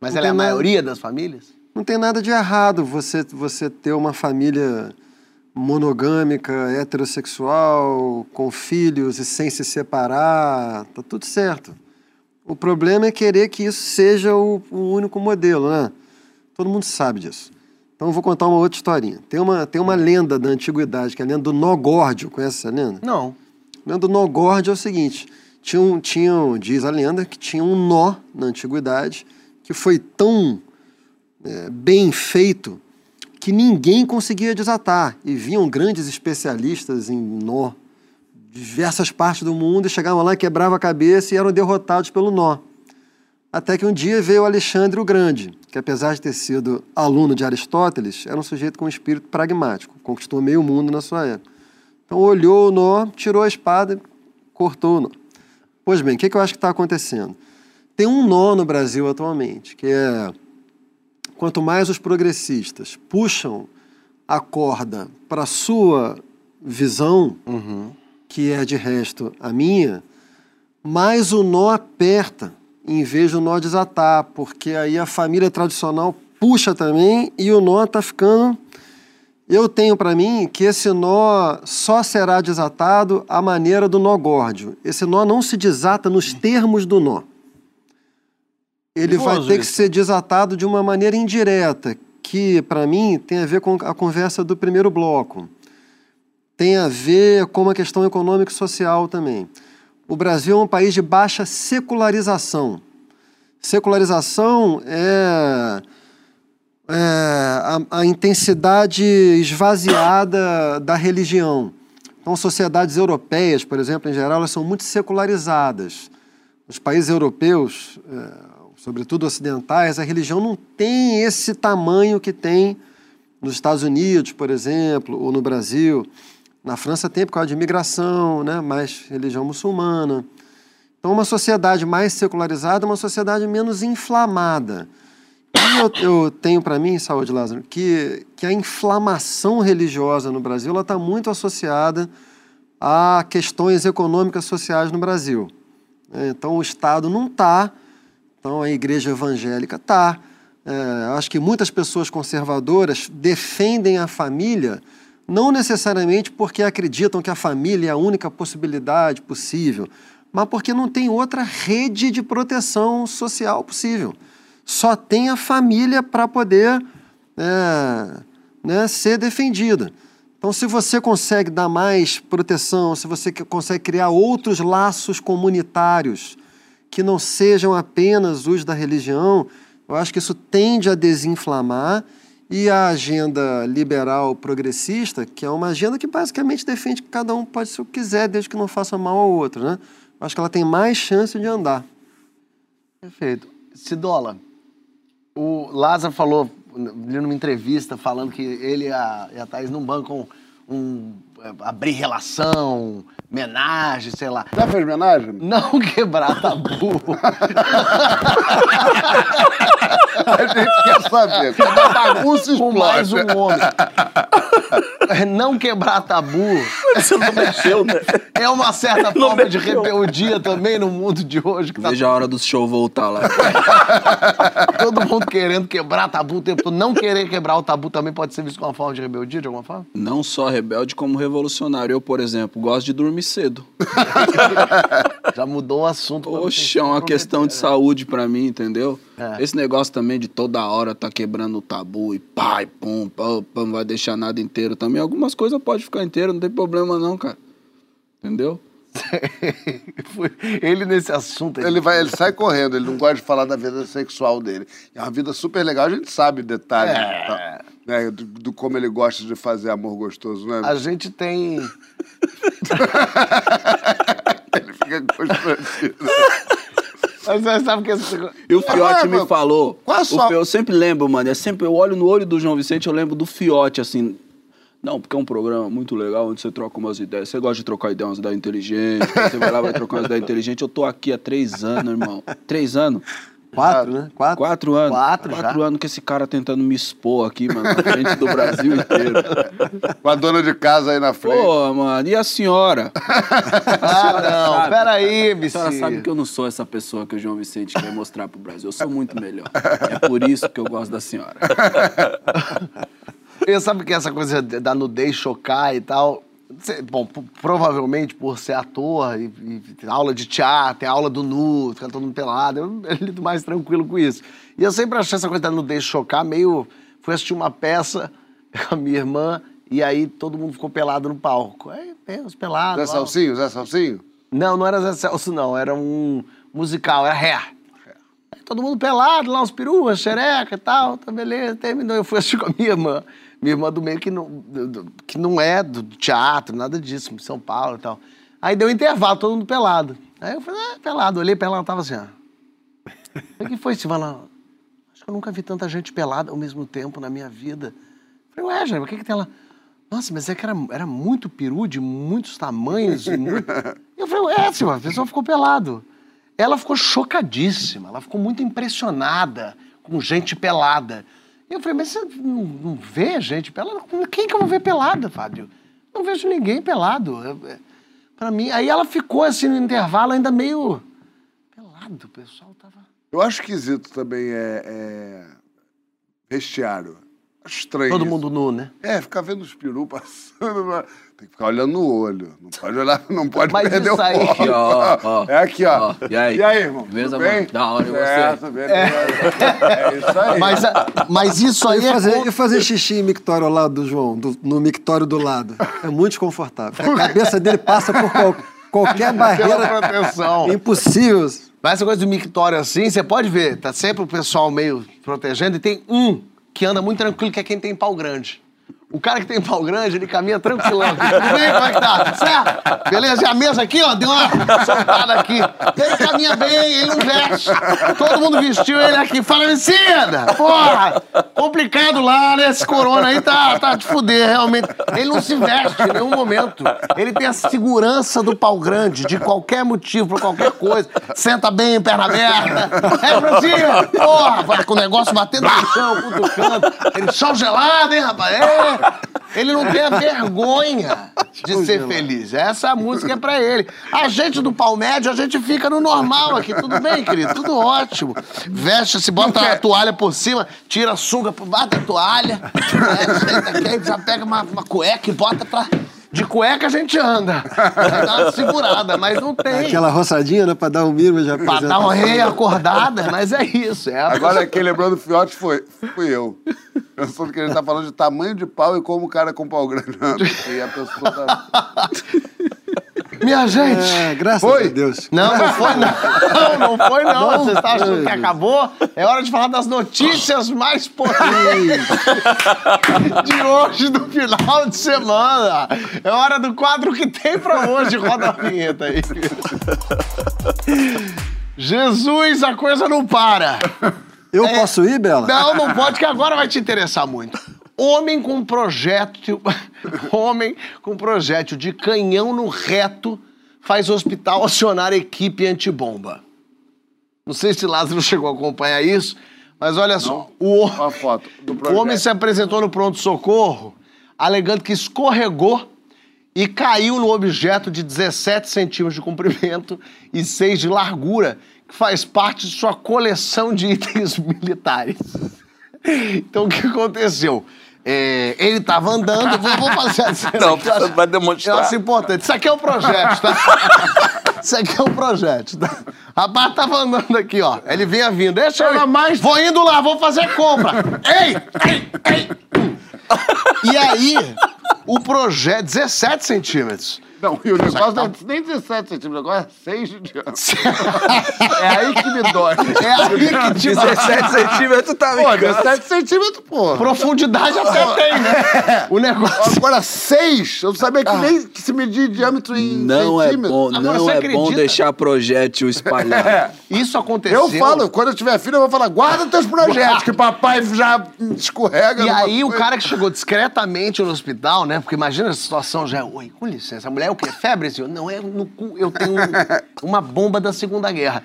[0.00, 1.46] Mas Não ela é a tem nada- maioria das famílias?
[1.74, 4.90] Não tem nada de errado você, você ter uma família
[5.58, 10.84] monogâmica, heterossexual, com filhos e sem se separar.
[10.94, 11.74] Tá tudo certo.
[12.46, 15.90] O problema é querer que isso seja o, o único modelo, né?
[16.54, 17.50] Todo mundo sabe disso.
[17.94, 19.18] Então eu vou contar uma outra historinha.
[19.28, 22.30] Tem uma, tem uma lenda da antiguidade, que é a lenda do Nogórdio.
[22.30, 23.00] Conhece essa lenda?
[23.02, 23.34] Não.
[23.84, 25.26] A lenda do nó górdio é o seguinte:
[25.60, 29.26] tinha um, tinha, um- diz a lenda que tinha um nó na antiguidade
[29.62, 30.62] que foi tão
[31.44, 32.80] é, bem feito
[33.48, 35.16] que ninguém conseguia desatar.
[35.24, 37.72] E vinham grandes especialistas em nó
[38.50, 42.58] diversas partes do mundo e chegavam lá, quebravam a cabeça e eram derrotados pelo nó.
[43.50, 47.42] Até que um dia veio Alexandre o Grande, que apesar de ter sido aluno de
[47.42, 51.50] Aristóteles, era um sujeito com um espírito pragmático, conquistou meio mundo na sua época.
[52.04, 53.98] Então olhou o nó, tirou a espada
[54.52, 55.10] cortou o nó.
[55.86, 57.34] Pois bem, o que, que eu acho que está acontecendo?
[57.96, 60.34] Tem um nó no Brasil atualmente, que é
[61.38, 63.66] quanto mais os progressistas puxam
[64.26, 66.18] a corda para a sua
[66.60, 67.36] visão,
[68.28, 70.02] que é de resto a minha,
[70.82, 72.52] mais o nó aperta
[72.86, 77.84] em vez do nó desatar, porque aí a família tradicional puxa também e o nó
[77.84, 78.58] está ficando.
[79.48, 84.76] Eu tenho para mim que esse nó só será desatado à maneira do nó górdio.
[84.84, 87.22] Esse nó não se desata nos termos do nó.
[88.98, 93.46] Ele vai ter que ser desatado de uma maneira indireta, que para mim tem a
[93.46, 95.48] ver com a conversa do primeiro bloco.
[96.56, 99.48] Tem a ver com uma questão econômica e social também.
[100.08, 102.80] O Brasil é um país de baixa secularização.
[103.60, 105.82] Secularização é,
[106.88, 111.72] é a, a intensidade esvaziada da religião.
[112.20, 116.10] Então, sociedades europeias, por exemplo, em geral, elas são muito secularizadas.
[116.66, 118.47] Nos países europeus, é,
[118.78, 122.76] sobretudo ocidentais, a religião não tem esse tamanho que tem
[123.42, 126.06] nos Estados Unidos, por exemplo, ou no Brasil.
[126.62, 128.60] Na França tem por causa de imigração, né?
[128.60, 130.24] mais religião muçulmana.
[130.98, 134.88] Então, uma sociedade mais secularizada é uma sociedade menos inflamada.
[135.56, 140.78] E eu, eu tenho para mim, Saúde Lázaro, que, que a inflamação religiosa no Brasil
[140.80, 142.08] está muito associada
[142.80, 145.48] a questões econômicas sociais no Brasil.
[146.12, 146.28] né?
[146.28, 147.72] Então, o Estado não está,
[148.38, 150.18] então a igreja evangélica está.
[150.64, 150.72] É,
[151.16, 154.82] acho que muitas pessoas conservadoras defendem a família
[155.26, 159.86] não necessariamente porque acreditam que a família é a única possibilidade possível,
[160.32, 164.14] mas porque não tem outra rede de proteção social possível.
[164.64, 166.82] Só tem a família para poder
[167.36, 168.20] é,
[168.64, 169.92] né, ser defendida.
[170.38, 176.36] Então, se você consegue dar mais proteção, se você consegue criar outros laços comunitários
[176.90, 179.46] que não sejam apenas os da religião,
[179.88, 182.04] eu acho que isso tende a desinflamar
[182.50, 187.44] e a agenda liberal progressista, que é uma agenda que basicamente defende que cada um
[187.44, 189.78] pode ser o que quiser, desde que não faça mal ao outro, né?
[190.20, 191.84] Eu acho que ela tem mais chance de andar.
[193.00, 193.48] Perfeito.
[193.74, 194.36] Cidola,
[195.34, 200.26] o Lázaro falou numa entrevista falando que ele e a, e a Thaís não bancam
[200.68, 204.44] um, é, abrir relação, homenagem, sei lá.
[204.56, 205.32] Já fez homenagem?
[205.40, 207.00] Não quebrar tabu.
[210.26, 211.54] A gente quer saber.
[211.56, 213.32] Quando a bagunça com mais explode.
[213.32, 213.58] um homem.
[215.26, 216.58] Não quebrar tabu
[216.94, 217.94] Você não mexeu, né?
[218.34, 219.80] é uma certa Não forma de mexeu.
[219.82, 221.72] rebeldia também no mundo de hoje.
[221.72, 223.22] Que tá Veja a hora do show voltar lá.
[224.78, 226.74] todo mundo querendo quebrar tabu o tempo todo.
[226.74, 229.46] Não querer quebrar o tabu também pode ser visto como uma forma de rebeldia, de
[229.46, 229.86] alguma forma?
[229.94, 231.94] Não só rebelde, como revolucionário.
[231.94, 233.64] Eu, por exemplo, gosto de dormir cedo.
[235.34, 236.30] Já mudou o assunto.
[236.32, 237.60] Oxe, é uma questão de né?
[237.60, 238.98] saúde pra mim, entendeu?
[239.16, 239.42] É.
[239.42, 243.64] Esse negócio também de toda hora tá quebrando o tabu e pai, pum, pum, pum,
[243.66, 245.00] não vai deixar nada inteiro também.
[245.00, 247.38] Algumas coisas podem ficar inteiras, não tem problema não, cara.
[248.22, 248.60] Entendeu?
[250.62, 251.60] Ele nesse assunto.
[251.60, 254.66] Ele, vai, ele sai correndo, ele não gosta de falar da vida sexual dele.
[254.94, 257.26] É uma vida super legal, a gente sabe detalhes É.
[257.26, 260.60] tá, né, do, do como ele gosta de fazer amor gostoso, né?
[260.64, 261.58] A gente tem.
[264.54, 265.94] Ele fica constrangido.
[267.26, 268.16] Mas você sabe que esse...
[268.48, 269.78] E o Fiote Ah, me falou.
[269.84, 271.28] qual a sua- Eu sempre lembro, mano.
[271.28, 274.16] É sempre, eu olho no olho do João Vicente, eu lembro do Fiote, assim.
[274.82, 277.28] Não, porque é um programa muito legal onde você troca umas ideias.
[277.28, 279.08] Você gosta de trocar ideias, umas ideias inteligentes.
[279.12, 280.62] Você vai lá, vai trocar umas ideias inteligentes.
[280.62, 282.22] Eu tô aqui há três anos, irmão.
[282.46, 283.02] Três anos?
[283.54, 284.08] Quatro, né?
[284.14, 284.36] Quatro.
[284.36, 284.90] Quatro anos.
[284.96, 285.42] Quatro já?
[285.42, 289.14] Quatro anos que esse cara tentando me expor aqui, mano, na frente do Brasil inteiro.
[290.02, 291.42] Com a dona de casa aí na frente.
[291.42, 292.92] Pô, mano, e a senhora?
[293.80, 294.54] Ah, não.
[294.56, 294.70] sabe.
[294.70, 295.50] Peraí, A Bici.
[295.52, 298.38] senhora sabe que eu não sou essa pessoa que o João Vicente quer mostrar pro
[298.38, 298.68] Brasil.
[298.68, 299.46] Eu sou muito melhor.
[299.90, 301.36] É por isso que eu gosto da senhora.
[303.46, 306.22] Eu sabe que essa coisa da nudez chocar e tal.
[306.90, 307.06] Bom,
[307.40, 309.26] provavelmente por ser ator e,
[309.82, 313.20] e aula de teatro, tem aula do nu, fica todo mundo pelado, eu, eu lido
[313.20, 314.22] mais tranquilo com isso.
[314.56, 316.66] E eu sempre achei essa coisa da nudez chocar meio.
[317.02, 318.10] Fui assistir uma peça
[318.68, 321.68] com a minha irmã e aí todo mundo ficou pelado no palco.
[321.68, 322.88] Aí, tem os pelados.
[322.88, 322.92] Zé.
[322.92, 324.00] Salsinho, Zé Salsinho?
[324.32, 325.56] Não, não era Zé Celso, não.
[325.56, 327.42] Era um musical, era.
[328.32, 331.96] Aí todo mundo pelado, lá uns perus, xereca e tal, tá beleza, terminou.
[331.96, 333.04] Eu fui assistir com a minha irmã.
[333.40, 334.44] Minha irmã do meio que não,
[335.06, 338.00] que não é do teatro, nada disso, em São Paulo e tal.
[338.40, 339.96] Aí deu intervalo, todo mundo pelado.
[340.20, 341.20] Aí eu falei, ah, pelado.
[341.20, 342.06] Olhei pra ela, ela tava assim, ó.
[343.38, 344.18] O que foi, Silvana?
[344.92, 347.74] Acho que eu nunca vi tanta gente pelada ao mesmo tempo na minha vida.
[348.36, 349.28] Eu falei, ué, Jane, o que que tem lá?
[349.90, 353.06] Nossa, mas é que era, era muito peru, de muitos tamanhos.
[353.06, 353.46] e muito...
[353.96, 355.84] Eu falei, é, Silvana, a pessoa ficou pelado.
[356.36, 361.04] Ela ficou chocadíssima, ela ficou muito impressionada com gente pelada.
[361.50, 363.80] Eu falei, mas você não, não vê gente pelada?
[364.10, 365.48] Quem que eu vou ver pelada, Fábio?
[365.94, 367.18] Não vejo ninguém pelado.
[367.46, 367.58] É-
[368.16, 370.82] Pra mim, aí ela ficou assim no intervalo ainda meio
[371.54, 372.74] pelado, o pessoal tava...
[373.12, 375.26] Eu acho esquisito também é, é
[376.28, 376.98] vestiário.
[377.48, 377.90] Estranho.
[377.90, 378.10] Todo isso.
[378.10, 378.70] mundo nu, né?
[378.82, 380.64] É, ficar vendo os perus passando.
[380.66, 380.82] na-
[381.16, 382.28] Tem que ficar olhando no olho.
[382.40, 384.30] Não pode olhar, não pode Mas perder isso o aí- foco.
[384.42, 385.24] Aqui, ó, ó.
[385.28, 385.88] É aqui, ó.
[385.90, 386.36] Ó, e aí?
[386.36, 386.84] E aí, irmão?
[386.84, 387.46] Beleza, Tudo bem?
[387.52, 387.96] Da hora, e você?
[387.98, 388.74] Certo, beleza.
[388.74, 390.38] É isso aí.
[390.38, 391.92] Mas, a- mas isso aí E é...
[391.92, 395.18] fazer, con- e fazer xixi em mictório ao lado do João, do- no mictório do
[395.18, 395.56] lado.
[395.82, 396.92] É muito desconfortável.
[396.92, 398.36] A cabeça dele passa por qual-
[398.70, 400.52] qualquer barreira proteção.
[400.52, 401.26] impossível.
[401.60, 405.56] Mas essa coisa do mictório assim, você pode ver, tá sempre o pessoal meio protegendo
[405.56, 406.22] e tem um
[406.52, 408.42] que anda muito tranquilo, que é quem tem pau grande.
[408.90, 410.96] O cara que tem pau grande, ele caminha tranquilão.
[410.96, 411.52] Tudo bem?
[411.52, 412.14] Como é que tá?
[412.14, 412.90] Certo?
[412.90, 413.22] Beleza?
[413.22, 415.38] E a mesa aqui, ó, deu uma soltada aqui.
[415.76, 417.50] Ele caminha bem, ele não veste.
[417.98, 419.22] Todo mundo vestiu ele aqui.
[419.22, 420.32] Fala, Emicida!
[420.34, 421.02] Porra!
[421.34, 422.48] Complicado lá, né?
[422.48, 424.68] Esse corona aí tá, tá de fuder, realmente.
[424.96, 426.64] Ele não se veste em nenhum momento.
[426.96, 430.88] Ele tem a segurança do pau grande, de qualquer motivo, por qualquer coisa.
[431.14, 432.70] Senta bem, perna aberta.
[433.02, 433.82] É, Francinha!
[433.94, 434.64] Porra!
[434.64, 436.72] Com o negócio batendo no chão, cutucando.
[436.94, 438.34] Ele, chão gelado, hein, rapaz?
[438.34, 438.77] É.
[439.34, 441.10] Ele não tem a vergonha
[441.44, 442.32] de ser feliz.
[442.34, 443.68] Essa música é pra ele.
[443.92, 446.54] A gente do pau médio, a gente fica no normal aqui.
[446.54, 447.34] Tudo bem, querido?
[447.34, 448.14] Tudo ótimo.
[448.48, 452.40] Veste, se bota a toalha por cima, tira a sunga por baixo da toalha.
[453.58, 455.66] É, já pega uma, uma cueca e bota pra...
[456.10, 457.44] De cueca a gente anda.
[457.74, 459.66] Vai dar uma segurada, mas não tem.
[459.66, 460.54] Aquela roçadinha, né?
[460.54, 463.90] Pra dar um mínimo de Pra dar uma reacordada, mas é isso.
[463.90, 465.62] É a Agora quem lembrou do fiote foi,
[465.94, 466.38] fui eu.
[466.96, 469.68] Pensando que ele tá falando de tamanho de pau e como o cara com pau
[469.68, 470.24] grande anda.
[470.48, 471.90] E a pessoa tá...
[473.22, 473.90] Minha gente.
[473.90, 474.66] É, graças Foi?
[474.66, 475.08] a Deus.
[475.10, 475.88] Não, não foi não.
[475.88, 477.38] Não, não foi não.
[477.38, 478.72] Você está achando que acabou?
[478.94, 481.98] É hora de falar das notícias mais polêmicas
[483.24, 485.68] de hoje, do final de semana.
[486.02, 487.96] É hora do quadro que tem pra hoje.
[487.96, 489.02] Roda a vinheta aí.
[491.56, 493.58] Jesus, a coisa não para.
[494.32, 495.26] Eu posso ir, Bela?
[495.26, 497.38] Não, não pode, que agora vai te interessar muito.
[497.78, 499.40] Homem com projétil.
[500.12, 503.18] Homem com projétil de canhão no reto
[503.60, 506.22] faz hospital acionar equipe antibomba.
[507.24, 509.16] Não sei se Lázaro chegou a acompanhar isso,
[509.60, 510.28] mas olha só.
[510.38, 511.78] O, Uma homem- foto do o projeto.
[511.80, 513.74] homem se apresentou no pronto-socorro
[514.18, 515.70] alegando que escorregou
[516.34, 519.78] e caiu no objeto de 17 centímetros de comprimento
[520.12, 524.96] e 6 de largura, que faz parte de sua coleção de itens militares.
[526.14, 527.44] Então, o que aconteceu?
[527.90, 531.06] É, ele estava andando, eu vou, vou fazer a cena Não, aqui, eu acho- vai
[531.06, 531.56] demonstrar.
[531.56, 532.20] Eu acho importante.
[532.20, 533.36] Isso aqui é o projeto, tá?
[534.44, 535.70] Isso aqui é o projeto, tá?
[536.14, 537.58] Rapaz tava andando aqui, ó.
[537.66, 538.34] Ele vinha vindo.
[538.34, 538.86] Deixa eu ir.
[538.86, 539.18] mais.
[539.20, 540.72] Vou indo lá, vou fazer compra.
[541.22, 541.36] ei,
[541.72, 542.30] ei, ei.
[543.64, 544.34] E aí,
[544.86, 547.00] o projeto, 17 centímetros.
[547.20, 550.32] Não, e o negócio não é nem 17 centímetros, agora é 6 de diâmetro.
[551.60, 552.54] É aí que me dói.
[552.82, 555.38] É aí que, tipo, 17 centímetros tá Pô, brincando.
[555.62, 556.76] 17 centímetros, pô.
[556.76, 558.86] profundidade até tem, né?
[558.90, 559.52] O negócio...
[559.56, 563.52] Agora, 6, eu não sabia que nem que se medir diâmetro em Não é centímetros.
[563.52, 564.54] bom, Agora, não é bom acredita?
[564.56, 566.52] deixar projétil espalhado.
[566.70, 567.40] Isso aconteceu...
[567.40, 571.04] Eu falo, quando eu tiver filho, eu vou falar, guarda teus projetos, que papai já
[571.36, 572.04] escorrega.
[572.04, 572.62] E aí, o coisa.
[572.64, 574.80] cara que chegou discretamente no hospital, né?
[574.80, 576.04] Porque imagina a situação já.
[576.04, 577.30] Oi, com licença, a mulher é o quê?
[577.32, 577.88] Febre, senhor?
[577.88, 578.76] Não, é no cu.
[578.78, 581.22] Eu tenho um- uma bomba da Segunda Guerra.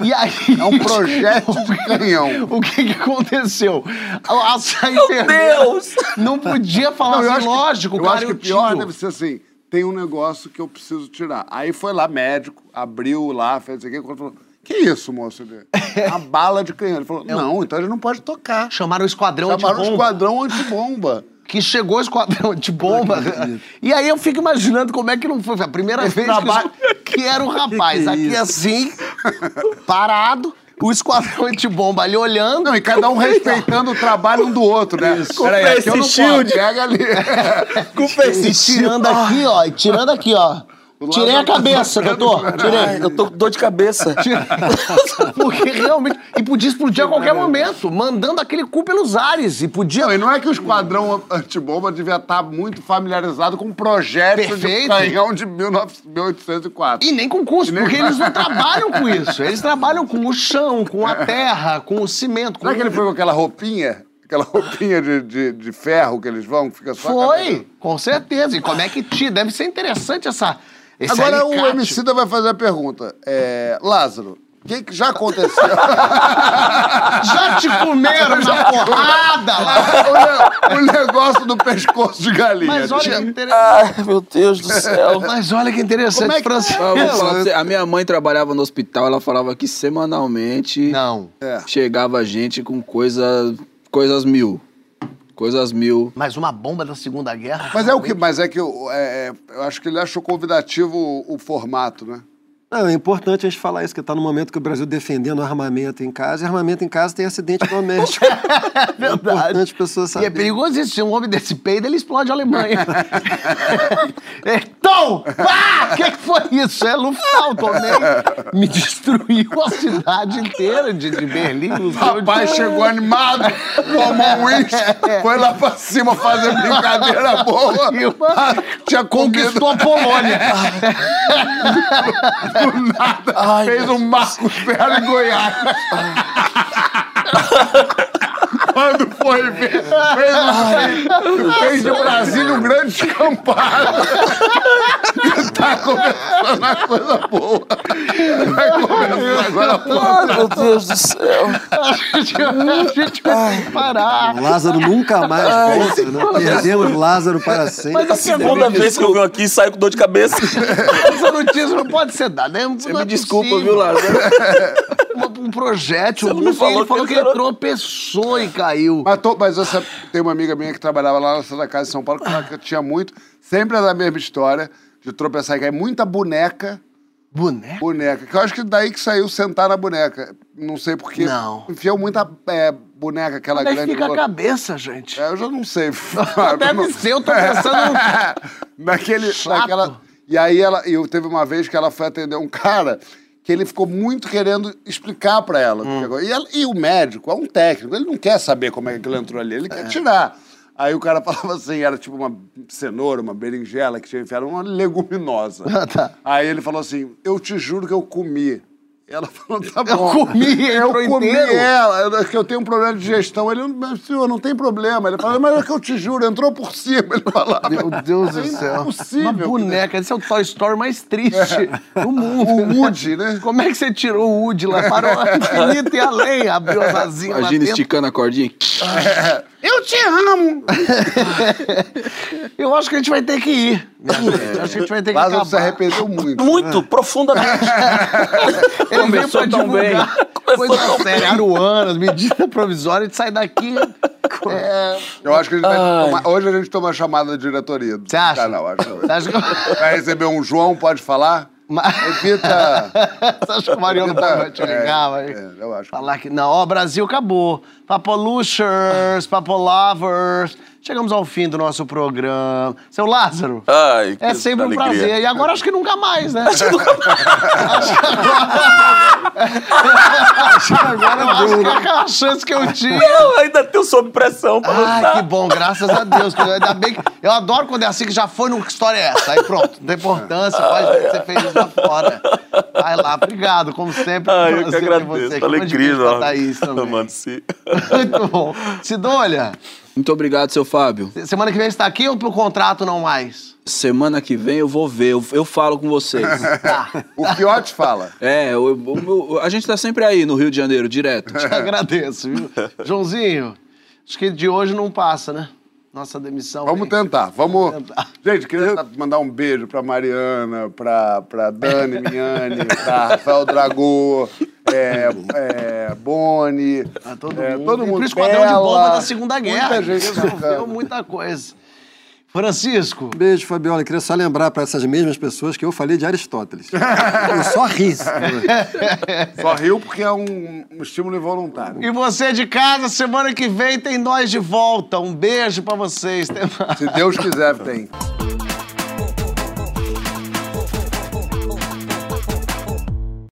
[0.00, 0.30] E aí.
[0.58, 2.44] É um projétil de canhão.
[2.50, 3.84] O que que aconteceu?
[4.26, 4.56] A, a
[4.90, 5.94] enfermeira Deus!
[6.16, 8.66] não podia falar Não, eu assim, que- lógico, eu cara, acho que eu o pior
[8.68, 8.78] tiro.
[8.80, 9.40] deve ser assim,
[9.70, 11.46] tem um negócio que eu preciso tirar.
[11.50, 14.34] Aí foi lá, médico, abriu lá, fez isso aqui, quando falou,
[14.64, 15.44] que isso, moço?
[16.08, 16.96] Uma bala de canhão.
[16.96, 18.70] Ele falou, não, então ele não pode tocar.
[18.70, 20.04] Chamaram o esquadrão Chamaram o antibomba.
[20.04, 21.24] esquadrão antibomba.
[21.48, 23.20] Que chegou o esquadrão de bomba.
[23.82, 25.56] E aí eu fico imaginando como é que não foi.
[25.56, 26.70] Foi a primeira vez que, trabalho-
[27.04, 28.42] que era o rapaz Que que é aqui isso?
[28.42, 28.92] assim,
[29.86, 32.64] parado, o esquadrão de bomba ali olhando.
[32.64, 35.24] Não, e cada um respeitando o trabalho um do outro, né?
[35.36, 36.52] Peraí, aqui eu não face shield.
[36.52, 36.98] pega ali.
[37.96, 40.60] Com face E tirando aqui, ó, e tirando aqui, ó.
[41.12, 42.52] Tirei a cabeça, doutor.
[42.52, 42.98] de Tirei.
[43.00, 44.16] Eu tô com dor de cabeça.
[45.34, 46.18] Porque realmente.
[46.36, 49.62] E podia explodir a qualquer momento, mandando aquele cu pelos ares.
[49.62, 50.06] E podia.
[50.06, 54.62] Não, e não é que o esquadrão antibomba devia estar muito familiarizado com projétil de
[54.62, 54.88] Perfeito.
[54.88, 57.08] canhão de 19 1804.
[57.08, 59.42] E nem com custo, nem porque eles não trabalham com isso.
[59.42, 62.58] Eles trabalham com o chão, com a terra, com o cimento.
[62.58, 62.66] Com...
[62.66, 64.04] Será que ele foi com aquela roupinha?
[64.24, 68.56] Aquela roupinha de, de, de ferro que eles vão, que fica só Foi, com certeza.
[68.56, 69.30] E como é que te.
[69.30, 70.58] Deve ser interessante essa.
[71.00, 71.70] Esse Agora o alicate.
[71.76, 73.14] Emicida vai fazer a pergunta.
[73.24, 75.48] É, Lázaro, o que, que já aconteceu?
[77.24, 80.52] Já te comeram na porrada lá.
[80.70, 82.72] o, ne- o negócio do pescoço de galinha.
[82.72, 83.94] Mas olha que interessante.
[83.98, 85.20] Ai, meu Deus do céu.
[85.26, 86.82] Mas olha que interessante, Como é que- Francisco.
[86.82, 91.30] Você, a minha mãe trabalhava no hospital, ela falava que semanalmente Não.
[91.40, 91.60] É.
[91.66, 93.54] chegava gente com coisa,
[93.90, 94.60] coisas mil.
[95.38, 96.12] Coisas mil.
[96.16, 97.70] Mas uma bomba da Segunda Guerra.
[97.72, 98.12] Mas é o que?
[98.12, 102.04] Mas é que eu, é, é, eu acho que ele achou convidativo o, o formato,
[102.04, 102.20] né?
[102.70, 105.40] Não, é importante a gente falar isso, que está no momento que o Brasil defendendo
[105.42, 108.26] armamento em casa, e armamento em casa tem acidente doméstico.
[109.00, 110.30] é importante as pessoas E é saberem.
[110.32, 110.94] perigoso isso.
[110.94, 112.84] Se um homem desse peido, ele explode a Alemanha.
[114.44, 115.92] então, pá!
[115.92, 116.86] O que, que foi isso?
[116.86, 118.52] É Lufthansa também.
[118.52, 121.72] Me destruiu a cidade inteira de, de Berlim.
[121.72, 123.44] O rapaz chegou animado,
[123.76, 124.76] tomou um uísque,
[125.22, 127.90] foi lá pra cima fazer brincadeira boa.
[128.36, 128.54] Ah,
[128.86, 130.38] Tinha Conquistou a Polônia.
[132.66, 133.64] do nada.
[133.64, 135.54] fez um Marcos Ferro em Goiás.
[138.78, 144.02] Quando foi ver, fez, fez de Brasília um grande descampado.
[145.16, 147.66] E tá começando a coisa boa.
[148.54, 150.08] Vai começar agora a porra.
[150.20, 151.48] Ai, meu Deus do céu.
[151.72, 154.40] a gente, a gente vai parar.
[154.40, 156.44] Lázaro nunca mais volta, né?
[156.44, 157.94] Perdemos Lázaro para sempre.
[157.94, 160.36] Mas A segunda vez que eu venho aqui, saio com dor de cabeça.
[161.12, 162.56] essa notícia não pode ser dada.
[162.56, 164.06] É, Você me desculpa, viu, Lázaro?
[165.26, 166.28] Um, um projétil.
[166.28, 169.02] Você não me Ele falou falou que que ele ele era- tropeçou e caiu.
[169.04, 169.82] Mas, tô- mas você
[170.12, 172.48] tem uma amiga minha que trabalhava lá na Santa Casa de São Paulo, que falava
[172.48, 174.70] que tinha muito, sempre é da mesma história,
[175.02, 175.72] de tropeçar e cair.
[175.72, 176.80] Muita boneca,
[177.30, 177.78] Boneco?
[177.80, 178.26] boneca.
[178.26, 180.34] Que eu acho que daí que saiu sentar na boneca.
[180.56, 181.24] Não sei porquê.
[181.26, 181.64] Não.
[181.68, 183.92] Enfiou muita é, boneca, aquela Onde que grande.
[183.92, 185.20] fica a bo- cabeça, gente?
[185.20, 185.90] É, eu já não sei.
[186.58, 187.94] Deve ser, eu tô pensando
[188.78, 189.58] Naquele, Chato.
[189.60, 190.00] naquela...
[190.26, 192.98] E aí ela, e eu teve uma vez que ela foi atender um cara
[193.48, 195.82] que ele ficou muito querendo explicar pra ela.
[195.82, 196.20] Hum.
[196.20, 198.98] E, ela- e o médico é um técnico, ele não quer saber como é que
[198.98, 200.38] aquilo entrou ali, ele quer tirar.
[200.76, 202.30] Aí o cara falava assim, era tipo uma
[202.68, 204.60] cenoura, uma berinjela que tinha enfiado, uma
[205.08, 205.64] leguminosa.
[205.66, 206.12] Ah, tá.
[206.22, 208.60] Aí ele falou assim, eu te juro que eu comi.
[209.10, 210.10] Ela falou, tá Eu bom.
[210.26, 213.50] comi, eu comi ela, eu- que eu tenho um problema de digestão.
[213.50, 215.08] Ele, mas senhor, não tem problema.
[215.08, 217.14] Ele falou, mas é que eu te juro, entrou por cima.
[217.14, 217.70] Ele falava.
[217.70, 218.82] Meu Deus do É céu.
[218.82, 219.22] impossível.
[219.30, 219.96] Uma boneca.
[219.96, 221.70] Esse é o Toy Story mais triste
[222.02, 222.50] do mundo.
[222.74, 223.38] O Woody, né?
[223.42, 224.82] Como é que você tirou o Woody lá?
[224.90, 226.48] Parou o infinito e além.
[226.48, 228.50] Abriu as asinhas lá Imagina esticando a cordinha.
[229.62, 230.64] Eu te amo.
[232.56, 233.88] Eu acho que a gente vai ter que ir.
[234.04, 234.60] gente.
[234.60, 235.50] Acho que a gente vai ter que Lázaro acabar.
[235.50, 236.44] se arrependeu muito.
[236.44, 237.48] Muito, profundamente.
[238.90, 241.32] Ele Começou tão divulgar coisa séria.
[241.32, 243.74] Aruanas, medida provisória, a gente sai daqui...
[244.48, 244.98] É...
[245.24, 247.98] Eu acho que a gente vai tomar, hoje a gente toma a chamada da diretoria
[247.98, 248.42] Você acha?
[248.42, 248.66] canal.
[248.68, 248.76] Acho.
[248.76, 249.74] que Você acha que...
[249.80, 251.50] Vai receber um João, pode falar?
[251.68, 252.90] Mas- Repita.
[253.44, 255.10] Você acha que o Mariano vai te ligar?
[255.10, 255.90] vai É, eu acho.
[255.90, 257.62] Falar que não, ó, Brasil acabou.
[257.86, 260.56] Papolushers, Papolovers.
[260.80, 262.74] Chegamos ao fim do nosso programa.
[262.90, 264.86] Seu Lázaro, Ai, que é sempre um alegria.
[264.88, 265.20] prazer.
[265.20, 266.46] E agora acho que nunca mais, né?
[270.86, 272.98] agora eu acho que é aquela chance que eu tinha.
[273.02, 275.12] Eu ainda tenho sob pressão pra Ai, lutar.
[275.14, 276.34] que bom, graças a Deus.
[276.34, 277.00] que Ainda bem que...
[277.22, 279.32] Eu adoro quando é assim que já foi no que história é essa.
[279.32, 282.22] Aí pronto, não tem importância, pode ver que você fez isso lá fora.
[282.72, 284.32] Vai lá, obrigado, como sempre.
[284.32, 285.06] Ai, eu que agradeço.
[285.06, 286.18] você de alegria.
[286.20, 286.86] Thaís também.
[286.86, 287.40] Mano, sim.
[287.92, 288.54] Muito bom.
[288.82, 289.52] Sidônia,
[289.98, 291.10] Muito obrigado, seu Fábio.
[291.26, 293.56] semana que vem você tá aqui ou pro contrato não mais?
[293.66, 296.24] Semana que vem eu vou ver, eu, eu falo com vocês.
[296.62, 297.04] Tá.
[297.16, 298.12] O Fiote fala.
[298.20, 301.34] É, eu- eu- eu- a gente tá sempre aí no Rio de Janeiro, direto.
[301.34, 302.48] Te agradeço, viu?
[302.84, 303.54] Joãozinho,
[304.08, 305.48] acho que de hoje não passa, né?
[305.98, 306.64] Nossa demissão.
[306.64, 307.32] Vamos tentar.
[307.36, 307.72] Vamos.
[307.72, 308.08] tentar.
[308.24, 314.28] Gente, queria mandar um beijo pra Mariana, pra, pra Dani Miani, pra Rafael Dragô,
[314.72, 316.84] é, é, Boni.
[317.04, 317.64] A todo é, mundo.
[317.66, 317.96] todo E mundo.
[317.96, 319.68] pro Esquadrão de Bela, Bomba da Segunda Guerra.
[319.70, 321.54] Muita gente Resolveu muita coisa.
[322.30, 323.80] Francisco, Beijo, Fabiola.
[323.80, 326.68] Eu queria só lembrar para essas mesmas pessoas que eu falei de Aristóteles.
[326.72, 327.96] Eu só ri.
[329.40, 331.82] Só riu porque é um, um estímulo involuntário.
[331.82, 334.98] e você de casa, semana que vem tem nós de volta.
[334.98, 336.28] Um beijo pra vocês.
[336.76, 337.88] Se Deus quiser, tem.